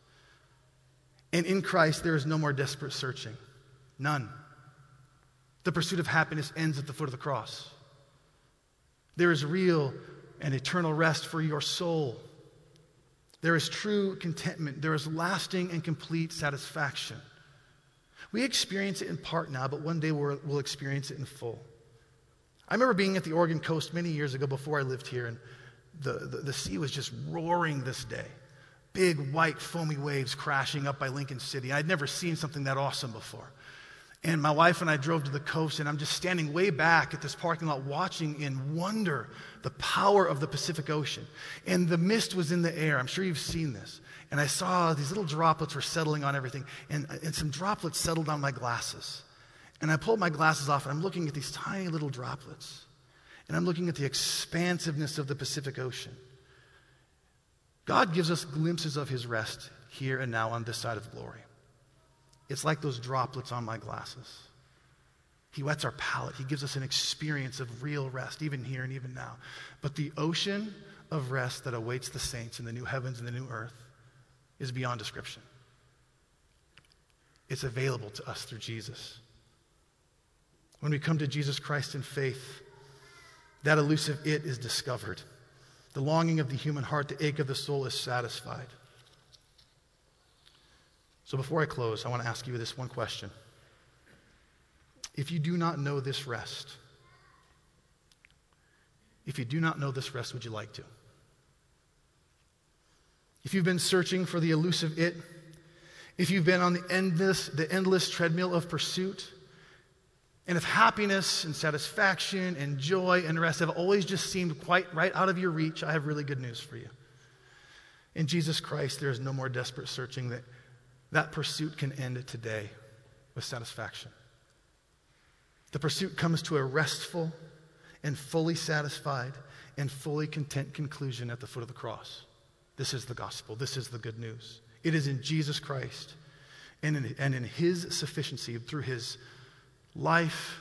And 1.32 1.44
in 1.44 1.60
Christ, 1.60 2.04
there 2.04 2.14
is 2.14 2.26
no 2.26 2.38
more 2.38 2.52
desperate 2.52 2.92
searching. 2.92 3.36
None. 3.98 4.28
The 5.64 5.72
pursuit 5.72 5.98
of 5.98 6.06
happiness 6.06 6.52
ends 6.56 6.78
at 6.78 6.86
the 6.86 6.92
foot 6.92 7.08
of 7.08 7.12
the 7.12 7.18
cross. 7.18 7.68
There 9.16 9.32
is 9.32 9.44
real 9.44 9.92
and 10.40 10.54
eternal 10.54 10.92
rest 10.92 11.26
for 11.26 11.40
your 11.42 11.60
soul. 11.60 12.20
There 13.42 13.56
is 13.56 13.68
true 13.68 14.16
contentment. 14.16 14.80
There 14.80 14.94
is 14.94 15.06
lasting 15.06 15.72
and 15.72 15.82
complete 15.84 16.32
satisfaction. 16.32 17.16
We 18.30 18.44
experience 18.44 19.02
it 19.02 19.08
in 19.08 19.18
part 19.18 19.50
now, 19.50 19.68
but 19.68 19.82
one 19.82 20.00
day 20.00 20.12
we'll, 20.12 20.38
we'll 20.44 20.60
experience 20.60 21.10
it 21.10 21.18
in 21.18 21.24
full. 21.24 21.60
I 22.68 22.74
remember 22.74 22.94
being 22.94 23.16
at 23.16 23.24
the 23.24 23.32
Oregon 23.32 23.60
coast 23.60 23.92
many 23.92 24.08
years 24.08 24.32
ago 24.34 24.46
before 24.46 24.78
I 24.78 24.82
lived 24.82 25.06
here, 25.06 25.26
and 25.26 25.38
the, 26.00 26.12
the, 26.12 26.38
the 26.38 26.52
sea 26.52 26.78
was 26.78 26.90
just 26.90 27.12
roaring 27.28 27.82
this 27.82 28.04
day. 28.04 28.24
Big, 28.92 29.32
white, 29.32 29.58
foamy 29.58 29.96
waves 29.96 30.34
crashing 30.34 30.86
up 30.86 30.98
by 30.98 31.08
Lincoln 31.08 31.40
City. 31.40 31.72
I'd 31.72 31.88
never 31.88 32.06
seen 32.06 32.36
something 32.36 32.64
that 32.64 32.76
awesome 32.78 33.10
before. 33.10 33.50
And 34.24 34.40
my 34.40 34.52
wife 34.52 34.80
and 34.80 34.90
I 34.90 34.96
drove 34.96 35.24
to 35.24 35.32
the 35.32 35.40
coast, 35.40 35.80
and 35.80 35.88
I'm 35.88 35.98
just 35.98 36.12
standing 36.12 36.52
way 36.52 36.70
back 36.70 37.12
at 37.12 37.20
this 37.20 37.34
parking 37.34 37.66
lot 37.66 37.82
watching 37.82 38.40
in 38.40 38.76
wonder 38.76 39.30
the 39.62 39.70
power 39.70 40.24
of 40.24 40.38
the 40.38 40.46
Pacific 40.46 40.90
Ocean. 40.90 41.26
And 41.66 41.88
the 41.88 41.98
mist 41.98 42.36
was 42.36 42.52
in 42.52 42.62
the 42.62 42.76
air. 42.78 42.98
I'm 42.98 43.08
sure 43.08 43.24
you've 43.24 43.38
seen 43.38 43.72
this. 43.72 44.00
And 44.30 44.40
I 44.40 44.46
saw 44.46 44.94
these 44.94 45.10
little 45.10 45.24
droplets 45.24 45.74
were 45.74 45.82
settling 45.82 46.22
on 46.22 46.36
everything, 46.36 46.64
and, 46.88 47.06
and 47.24 47.34
some 47.34 47.50
droplets 47.50 47.98
settled 47.98 48.28
on 48.28 48.40
my 48.40 48.52
glasses. 48.52 49.22
And 49.80 49.90
I 49.90 49.96
pulled 49.96 50.20
my 50.20 50.30
glasses 50.30 50.68
off, 50.68 50.86
and 50.86 50.92
I'm 50.92 51.02
looking 51.02 51.26
at 51.26 51.34
these 51.34 51.50
tiny 51.50 51.88
little 51.88 52.08
droplets. 52.08 52.84
And 53.48 53.56
I'm 53.56 53.64
looking 53.64 53.88
at 53.88 53.96
the 53.96 54.04
expansiveness 54.04 55.18
of 55.18 55.26
the 55.26 55.34
Pacific 55.34 55.80
Ocean. 55.80 56.16
God 57.84 58.14
gives 58.14 58.30
us 58.30 58.44
glimpses 58.44 58.96
of 58.96 59.08
his 59.08 59.26
rest 59.26 59.70
here 59.90 60.20
and 60.20 60.30
now 60.30 60.50
on 60.50 60.62
this 60.62 60.78
side 60.78 60.96
of 60.96 61.10
glory. 61.10 61.40
It's 62.48 62.64
like 62.64 62.80
those 62.80 62.98
droplets 62.98 63.52
on 63.52 63.64
my 63.64 63.78
glasses. 63.78 64.40
He 65.52 65.62
wets 65.62 65.84
our 65.84 65.92
palate. 65.92 66.34
He 66.36 66.44
gives 66.44 66.64
us 66.64 66.76
an 66.76 66.82
experience 66.82 67.60
of 67.60 67.82
real 67.82 68.08
rest, 68.08 68.42
even 68.42 68.64
here 68.64 68.84
and 68.84 68.92
even 68.92 69.14
now. 69.14 69.36
But 69.82 69.94
the 69.94 70.12
ocean 70.16 70.74
of 71.10 71.30
rest 71.30 71.64
that 71.64 71.74
awaits 71.74 72.08
the 72.08 72.18
saints 72.18 72.58
in 72.58 72.64
the 72.64 72.72
new 72.72 72.84
heavens 72.84 73.18
and 73.18 73.28
the 73.28 73.32
new 73.32 73.46
earth 73.50 73.74
is 74.58 74.72
beyond 74.72 74.98
description. 74.98 75.42
It's 77.50 77.64
available 77.64 78.08
to 78.10 78.30
us 78.30 78.44
through 78.44 78.58
Jesus. 78.58 79.18
When 80.80 80.90
we 80.90 80.98
come 80.98 81.18
to 81.18 81.28
Jesus 81.28 81.58
Christ 81.58 81.94
in 81.94 82.02
faith, 82.02 82.62
that 83.62 83.76
elusive 83.76 84.18
it 84.24 84.44
is 84.44 84.56
discovered. 84.56 85.20
The 85.92 86.00
longing 86.00 86.40
of 86.40 86.48
the 86.48 86.56
human 86.56 86.82
heart, 86.82 87.08
the 87.08 87.24
ache 87.24 87.38
of 87.38 87.46
the 87.46 87.54
soul 87.54 87.84
is 87.84 87.94
satisfied. 87.94 88.66
So 91.24 91.36
before 91.36 91.62
I 91.62 91.66
close, 91.66 92.04
I 92.04 92.08
want 92.08 92.22
to 92.22 92.28
ask 92.28 92.46
you 92.46 92.56
this 92.58 92.76
one 92.76 92.88
question. 92.88 93.30
If 95.14 95.30
you 95.30 95.38
do 95.38 95.56
not 95.56 95.78
know 95.78 96.00
this 96.00 96.26
rest, 96.26 96.68
if 99.26 99.38
you 99.38 99.44
do 99.44 99.60
not 99.60 99.78
know 99.78 99.90
this 99.90 100.14
rest, 100.14 100.34
would 100.34 100.44
you 100.44 100.50
like 100.50 100.72
to? 100.74 100.82
If 103.44 103.54
you've 103.54 103.64
been 103.64 103.78
searching 103.78 104.24
for 104.24 104.40
the 104.40 104.50
elusive 104.50 104.98
it, 104.98 105.16
if 106.18 106.30
you've 106.30 106.44
been 106.44 106.60
on 106.60 106.74
the 106.74 106.84
endless, 106.90 107.48
the 107.48 107.70
endless 107.72 108.10
treadmill 108.10 108.54
of 108.54 108.68
pursuit, 108.68 109.32
and 110.46 110.58
if 110.58 110.64
happiness 110.64 111.44
and 111.44 111.54
satisfaction 111.54 112.56
and 112.56 112.78
joy 112.78 113.24
and 113.26 113.40
rest 113.40 113.60
have 113.60 113.70
always 113.70 114.04
just 114.04 114.30
seemed 114.30 114.60
quite 114.64 114.92
right 114.94 115.14
out 115.14 115.28
of 115.28 115.38
your 115.38 115.50
reach, 115.50 115.82
I 115.82 115.92
have 115.92 116.06
really 116.06 116.24
good 116.24 116.40
news 116.40 116.60
for 116.60 116.76
you. 116.76 116.88
In 118.14 118.26
Jesus 118.26 118.60
Christ, 118.60 119.00
there 119.00 119.10
is 119.10 119.20
no 119.20 119.32
more 119.32 119.48
desperate 119.48 119.88
searching 119.88 120.28
that 120.30 120.42
that 121.12 121.30
pursuit 121.30 121.78
can 121.78 121.92
end 121.92 122.26
today 122.26 122.68
with 123.34 123.44
satisfaction. 123.44 124.10
The 125.70 125.78
pursuit 125.78 126.16
comes 126.16 126.42
to 126.42 126.56
a 126.56 126.64
restful 126.64 127.32
and 128.02 128.18
fully 128.18 128.54
satisfied 128.54 129.32
and 129.78 129.90
fully 129.90 130.26
content 130.26 130.74
conclusion 130.74 131.30
at 131.30 131.40
the 131.40 131.46
foot 131.46 131.62
of 131.62 131.68
the 131.68 131.74
cross. 131.74 132.22
This 132.76 132.94
is 132.94 133.04
the 133.04 133.14
gospel. 133.14 133.54
This 133.54 133.76
is 133.76 133.88
the 133.88 133.98
good 133.98 134.18
news. 134.18 134.60
It 134.82 134.94
is 134.94 135.06
in 135.06 135.22
Jesus 135.22 135.60
Christ 135.60 136.14
and 136.82 136.96
in, 136.96 137.14
and 137.18 137.34
in 137.34 137.44
his 137.44 137.86
sufficiency 137.96 138.58
through 138.58 138.82
his 138.82 139.18
life, 139.94 140.60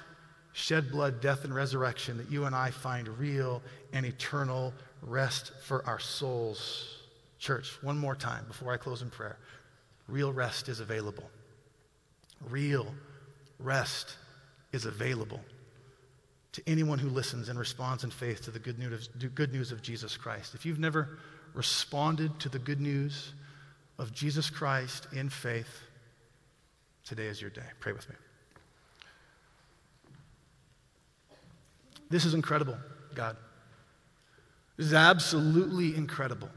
shed 0.53 0.91
blood, 0.91 1.21
death, 1.21 1.43
and 1.45 1.55
resurrection 1.55 2.17
that 2.17 2.29
you 2.29 2.45
and 2.45 2.55
I 2.55 2.71
find 2.71 3.07
real 3.07 3.61
and 3.93 4.05
eternal 4.05 4.73
rest 5.01 5.51
for 5.63 5.85
our 5.85 5.99
souls. 5.99 6.97
Church, 7.39 7.77
one 7.81 7.97
more 7.97 8.15
time 8.15 8.45
before 8.47 8.71
I 8.71 8.77
close 8.77 9.01
in 9.01 9.09
prayer. 9.09 9.37
Real 10.11 10.31
rest 10.33 10.69
is 10.69 10.79
available. 10.81 11.29
Real 12.49 12.93
rest 13.57 14.17
is 14.73 14.85
available. 14.85 15.39
to 16.53 16.61
anyone 16.67 16.99
who 16.99 17.09
listens 17.09 17.49
and 17.49 17.57
responds 17.57 18.03
in 18.03 18.11
faith 18.11 18.43
to 18.43 18.51
the 18.51 18.59
good 18.59 18.77
news, 18.77 19.09
good 19.35 19.53
news 19.53 19.71
of 19.71 19.81
Jesus 19.81 20.17
Christ. 20.17 20.53
If 20.53 20.65
you've 20.65 20.79
never 20.79 21.17
responded 21.53 22.39
to 22.41 22.49
the 22.49 22.59
good 22.59 22.81
news 22.81 23.33
of 23.97 24.13
Jesus 24.13 24.49
Christ 24.49 25.07
in 25.13 25.29
faith, 25.29 25.81
today 27.05 27.27
is 27.27 27.39
your 27.39 27.49
day. 27.49 27.61
Pray 27.79 27.93
with 27.93 28.09
me. 28.09 28.15
This 32.09 32.25
is 32.25 32.33
incredible, 32.33 32.77
God. 33.15 33.37
This 34.75 34.87
is 34.87 34.93
absolutely 34.93 35.95
incredible. 35.95 36.49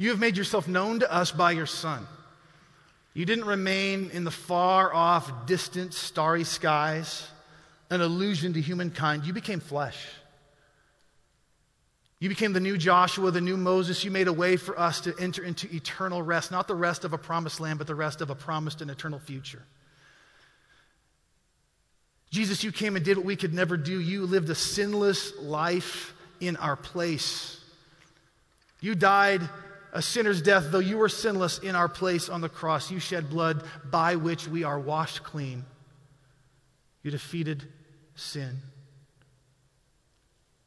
You 0.00 0.08
have 0.08 0.18
made 0.18 0.38
yourself 0.38 0.66
known 0.66 1.00
to 1.00 1.12
us 1.12 1.30
by 1.30 1.52
your 1.52 1.66
Son. 1.66 2.06
You 3.12 3.26
didn't 3.26 3.44
remain 3.44 4.08
in 4.14 4.24
the 4.24 4.30
far 4.30 4.94
off, 4.94 5.44
distant, 5.44 5.92
starry 5.92 6.44
skies, 6.44 7.28
an 7.90 8.00
illusion 8.00 8.54
to 8.54 8.62
humankind. 8.62 9.26
You 9.26 9.34
became 9.34 9.60
flesh. 9.60 10.02
You 12.18 12.30
became 12.30 12.54
the 12.54 12.60
new 12.60 12.78
Joshua, 12.78 13.30
the 13.30 13.42
new 13.42 13.58
Moses. 13.58 14.02
You 14.02 14.10
made 14.10 14.26
a 14.26 14.32
way 14.32 14.56
for 14.56 14.78
us 14.80 15.02
to 15.02 15.14
enter 15.18 15.44
into 15.44 15.68
eternal 15.70 16.22
rest, 16.22 16.50
not 16.50 16.66
the 16.66 16.74
rest 16.74 17.04
of 17.04 17.12
a 17.12 17.18
promised 17.18 17.60
land, 17.60 17.76
but 17.76 17.86
the 17.86 17.94
rest 17.94 18.22
of 18.22 18.30
a 18.30 18.34
promised 18.34 18.80
and 18.80 18.90
eternal 18.90 19.18
future. 19.18 19.62
Jesus, 22.30 22.64
you 22.64 22.72
came 22.72 22.96
and 22.96 23.04
did 23.04 23.18
what 23.18 23.26
we 23.26 23.36
could 23.36 23.52
never 23.52 23.76
do. 23.76 24.00
You 24.00 24.24
lived 24.24 24.48
a 24.48 24.54
sinless 24.54 25.38
life 25.40 26.14
in 26.40 26.56
our 26.56 26.76
place. 26.76 27.60
You 28.80 28.94
died 28.94 29.46
a 29.92 30.02
sinner's 30.02 30.40
death, 30.42 30.66
though 30.70 30.78
you 30.78 30.98
were 30.98 31.08
sinless 31.08 31.58
in 31.58 31.74
our 31.74 31.88
place 31.88 32.28
on 32.28 32.40
the 32.40 32.48
cross. 32.48 32.90
You 32.90 33.00
shed 33.00 33.30
blood 33.30 33.64
by 33.84 34.16
which 34.16 34.46
we 34.46 34.64
are 34.64 34.78
washed 34.78 35.22
clean. 35.22 35.64
You 37.02 37.10
defeated 37.10 37.64
sin. 38.14 38.58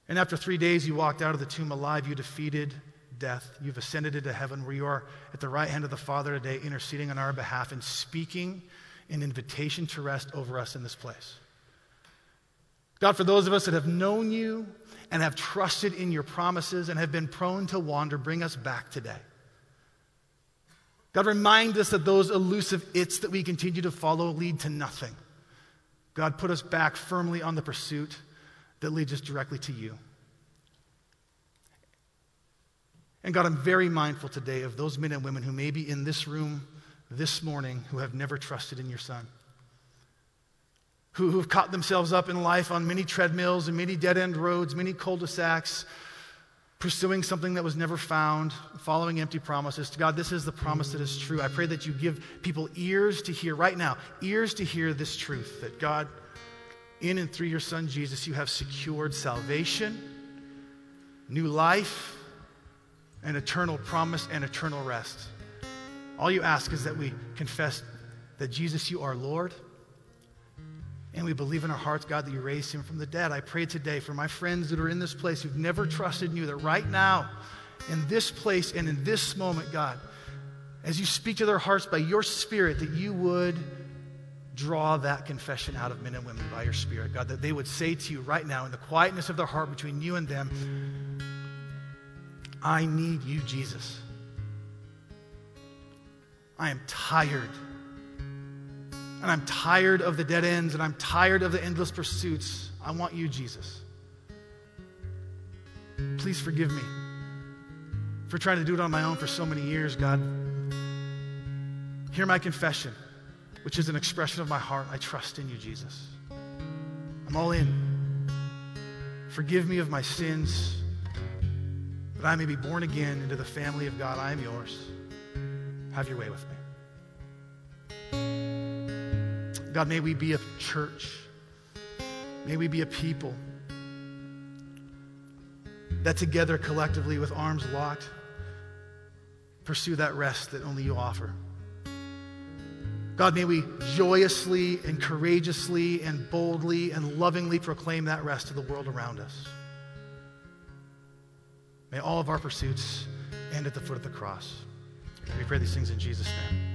And 0.09 0.19
after 0.19 0.36
three 0.36 0.57
days, 0.57 0.88
you 0.88 0.95
walked 0.95 1.21
out 1.21 1.34
of 1.34 1.39
the 1.39 1.45
tomb 1.45 1.71
alive. 1.71 2.07
You 2.07 2.15
defeated 2.15 2.74
death. 3.17 3.49
You've 3.61 3.78
ascended 3.78 4.15
into 4.15 4.34
heaven 4.34 4.65
where 4.65 4.76
you 4.76 4.86
are 4.86 5.05
at 5.34 5.39
the 5.39 5.49
right 5.49 5.69
hand 5.69 5.84
of 5.84 5.89
the 5.89 5.97
Father 5.97 6.38
today, 6.38 6.59
interceding 6.63 7.09
on 7.09 7.17
our 7.17 7.32
behalf 7.32 7.71
and 7.71 7.84
speaking 7.84 8.61
an 9.09 9.24
invitation 9.24 9.88
to 9.88 10.01
rest 10.01 10.30
over 10.34 10.59
us 10.59 10.76
in 10.76 10.84
this 10.84 10.95
place. 10.95 11.36
God, 12.99 13.17
for 13.17 13.24
those 13.24 13.47
of 13.47 13.53
us 13.53 13.65
that 13.65 13.74
have 13.74 13.88
known 13.88 14.32
you 14.32 14.67
and 15.14 15.22
have 15.22 15.36
trusted 15.36 15.93
in 15.93 16.11
your 16.11 16.24
promises 16.24 16.89
and 16.89 16.99
have 16.99 17.11
been 17.11 17.28
prone 17.28 17.68
to 17.68 17.78
wander, 17.78 18.18
bring 18.18 18.41
us 18.41 18.55
back 18.55 18.89
today. 18.89 19.16
God, 21.14 21.28
remind 21.28 21.78
us 21.78 21.91
that 21.91 22.03
those 22.03 22.32
elusive 22.32 22.84
its 22.95 23.20
that 23.20 23.30
we 23.30 23.43
continue 23.43 23.84
to 23.84 23.91
follow 23.91 24.32
lead 24.32 24.61
to 24.61 24.70
nothing. 24.70 25.16
God, 26.16 26.39
put 26.39 26.49
us 26.49 26.64
back 26.64 26.95
firmly 26.95 27.43
on 27.43 27.53
the 27.53 27.61
pursuit 27.61 28.18
that 28.80 28.89
leads 28.89 29.14
us 29.14 29.22
directly 29.22 29.59
to 29.59 29.72
you. 29.72 29.99
And 33.24 33.36
God, 33.36 33.45
I'm 33.45 33.57
very 33.57 33.89
mindful 33.89 34.30
today 34.30 34.64
of 34.64 34.78
those 34.78 34.97
men 34.97 35.11
and 35.11 35.24
women 35.24 35.43
who 35.43 35.51
may 35.51 35.70
be 35.70 35.88
in 35.88 36.03
this 36.03 36.28
room 36.28 36.68
this 37.11 37.43
morning 37.43 37.84
who 37.91 37.99
have 37.99 38.16
never 38.16 38.39
trusted 38.39 38.80
in 38.80 38.89
your 38.89 38.97
Son 38.97 39.28
who, 41.14 41.30
who've 41.30 41.47
caught 41.47 41.72
themselves 41.72 42.11
up 42.11 42.30
in 42.30 42.41
life 42.41 42.72
on 42.72 42.86
many 42.86 43.03
treadmills 43.03 43.68
and 43.68 43.78
many 43.78 43.95
dead 43.95 44.18
end 44.18 44.36
roads, 44.36 44.76
many 44.76 44.93
cul 44.93 45.18
de 45.18 45.28
sacs, 45.28 45.86
pursuing 46.80 47.24
something 47.24 47.53
that 47.53 47.64
was 47.64 47.76
never 47.76 47.97
found, 47.97 48.51
following 48.80 49.22
empty 49.22 49.39
promises. 49.39 49.89
To 49.91 49.99
God, 49.99 50.18
this 50.18 50.32
is 50.32 50.43
the 50.43 50.51
promise 50.51 50.91
that 50.91 51.01
is 51.01 51.18
true. 51.18 51.41
I 51.41 51.47
pray 51.47 51.66
that 51.68 51.86
you 51.86 51.93
give 51.93 52.26
people 52.41 52.68
ears 52.76 53.22
to 53.24 53.32
hear 53.32 53.55
right 53.55 53.78
now, 53.78 53.97
ears 54.22 54.53
to 54.55 54.66
hear 54.66 54.93
this 54.93 55.16
truth 55.16 55.61
that 55.61 55.80
God, 55.80 56.07
in 56.99 57.20
and 57.20 57.32
through 57.32 57.47
your 57.47 57.59
Son 57.59 57.88
Jesus, 57.88 58.26
you 58.28 58.34
have 58.34 58.49
secured 58.49 59.14
salvation, 59.14 59.97
new 61.30 61.47
life, 61.47 62.18
and 63.24 63.38
eternal 63.38 63.78
promise 63.78 64.28
and 64.32 64.43
eternal 64.43 64.84
rest. 64.84 65.20
All 66.18 66.32
you 66.32 66.41
ask 66.41 66.74
is 66.74 66.84
that 66.84 66.97
we 66.97 67.14
confess 67.36 67.84
that 68.39 68.49
Jesus, 68.49 68.89
you 68.89 69.01
are 69.01 69.16
Lord 69.16 69.53
and 71.16 71.26
we 71.26 71.34
believe 71.34 71.64
in 71.64 71.72
our 71.72 71.78
hearts, 71.78 72.05
God, 72.05 72.26
that 72.26 72.32
you 72.32 72.41
raised 72.41 72.74
him 72.74 72.84
from 72.84 72.97
the 72.97 73.05
dead. 73.05 73.32
I 73.32 73.39
pray 73.39 73.66
today 73.66 73.99
for 73.99 74.14
my 74.14 74.28
friends 74.28 74.70
that 74.72 74.80
are 74.80 74.89
in 74.89 74.99
this 74.99 75.14
place 75.14 75.41
who've 75.41 75.55
never 75.55 75.86
trusted 75.86 76.32
in 76.32 76.38
you, 76.38 76.45
that 76.47 76.57
right 76.57 76.88
now, 76.88 77.30
in 77.91 78.07
this 78.07 78.32
place 78.32 78.72
and 78.72 78.89
in 78.89 79.03
this 79.03 79.38
moment, 79.38 79.72
God, 79.72 79.99
as 80.84 80.99
you 80.99 81.05
speak 81.05 81.38
to 81.38 81.45
their 81.45 81.59
hearts 81.59 81.86
by 81.86 81.97
your 81.97 82.24
Spirit, 82.24 82.80
that 82.80 82.89
you 82.89 83.14
would 83.14 83.55
draw 84.55 84.97
that 84.97 85.26
confession 85.26 85.76
out 85.76 85.91
of 85.91 86.01
men 86.01 86.16
and 86.16 86.26
women 86.26 86.45
by 86.51 86.64
your 86.64 86.74
Spirit, 86.74 87.14
God, 87.14 87.28
that 87.28 87.41
they 87.41 87.51
would 87.51 87.68
say 87.68 87.95
to 87.95 88.14
you 88.14 88.22
right 88.22 88.45
now, 88.45 88.66
in 88.66 88.72
the 88.72 88.78
quietness 88.78 89.30
of 89.30 89.38
their 89.38 89.45
heart 89.45 89.70
between 89.70 90.01
you 90.01 90.16
and 90.16 90.28
them, 90.28 91.20
I 92.61 92.86
need 92.86 93.24
you, 93.24 93.39
Jesus. 93.41 93.99
I 96.57 96.70
am 96.70 96.82
tired 96.88 97.49
and 99.24 99.32
I'm 99.32 99.45
tired 99.45 100.01
of 100.01 100.17
the 100.17 100.26
dead 100.26 100.43
ends, 100.43 100.74
and 100.74 100.84
I'm 100.84 100.95
tired 100.95 101.43
of 101.43 101.53
the 101.53 101.63
endless 101.63 101.91
pursuits. 101.91 102.71
I 102.84 102.91
want 102.91 103.13
you, 103.13 103.30
Jesus. 103.30 103.80
Please 106.17 106.41
forgive 106.41 106.69
me 106.69 106.82
for 108.28 108.38
trying 108.38 108.57
to 108.57 108.65
do 108.65 108.74
it 108.74 108.82
on 108.82 108.91
my 108.91 109.03
own 109.03 109.15
for 109.15 109.26
so 109.26 109.45
many 109.45 109.61
years, 109.61 109.95
God. 109.95 110.19
Hear 112.11 112.26
my 112.26 112.38
confession, 112.38 112.91
which 113.63 113.80
is 113.80 113.88
an 113.88 113.95
expression 113.95 114.41
of 114.41 114.49
my 114.49 114.59
heart. 114.59 114.88
I 114.91 114.97
trust 114.97 115.39
in 115.39 115.47
you, 115.47 115.55
Jesus. 115.55 116.07
I'm 117.28 117.38
all 117.38 117.53
in. 117.53 118.28
Forgive 119.30 119.69
me 119.69 119.78
of 119.78 119.89
my 119.89 120.01
sins, 120.01 120.76
that 122.17 122.26
I 122.26 122.36
may 122.36 122.45
be 122.45 122.57
born 122.57 122.84
again 122.84 123.21
into 123.21 123.38
the 123.38 123.45
family 123.45 123.88
of 123.88 123.97
God. 123.97 124.19
I 124.19 124.34
am 124.34 124.43
yours. 124.43 124.78
Have 125.93 126.09
your 126.09 126.17
way 126.17 126.30
with 126.30 126.43
me. 126.43 126.49
God, 129.74 129.88
may 129.88 129.99
we 129.99 130.13
be 130.13 130.34
a 130.34 130.39
church. 130.59 131.17
May 132.45 132.57
we 132.57 132.67
be 132.67 132.82
a 132.82 132.86
people 132.86 133.34
that 136.03 136.15
together 136.17 136.57
collectively 136.57 137.17
with 137.17 137.32
arms 137.32 137.65
locked 137.69 138.09
pursue 139.63 139.95
that 139.95 140.13
rest 140.13 140.51
that 140.51 140.63
only 140.63 140.84
you 140.84 140.95
offer. 140.95 141.34
God, 143.15 143.34
may 143.36 143.45
we 143.45 143.63
joyously 143.95 144.80
and 144.86 145.01
courageously 145.01 146.01
and 146.01 146.30
boldly 146.30 146.91
and 146.91 147.17
lovingly 147.17 147.59
proclaim 147.59 148.05
that 148.05 148.24
rest 148.24 148.47
to 148.47 148.53
the 148.53 148.61
world 148.61 148.88
around 148.88 149.19
us. 149.19 149.47
May 151.91 151.99
all 151.99 152.19
of 152.19 152.28
our 152.28 152.39
pursuits 152.39 153.05
end 153.53 153.67
at 153.67 153.74
the 153.74 153.80
foot 153.80 153.97
of 153.97 154.03
the 154.03 154.09
cross. 154.09 154.61
We 155.38 155.45
pray 155.45 155.59
these 155.59 155.74
things 155.74 155.89
in 155.89 155.99
Jesus' 155.99 156.28
name. 156.28 156.74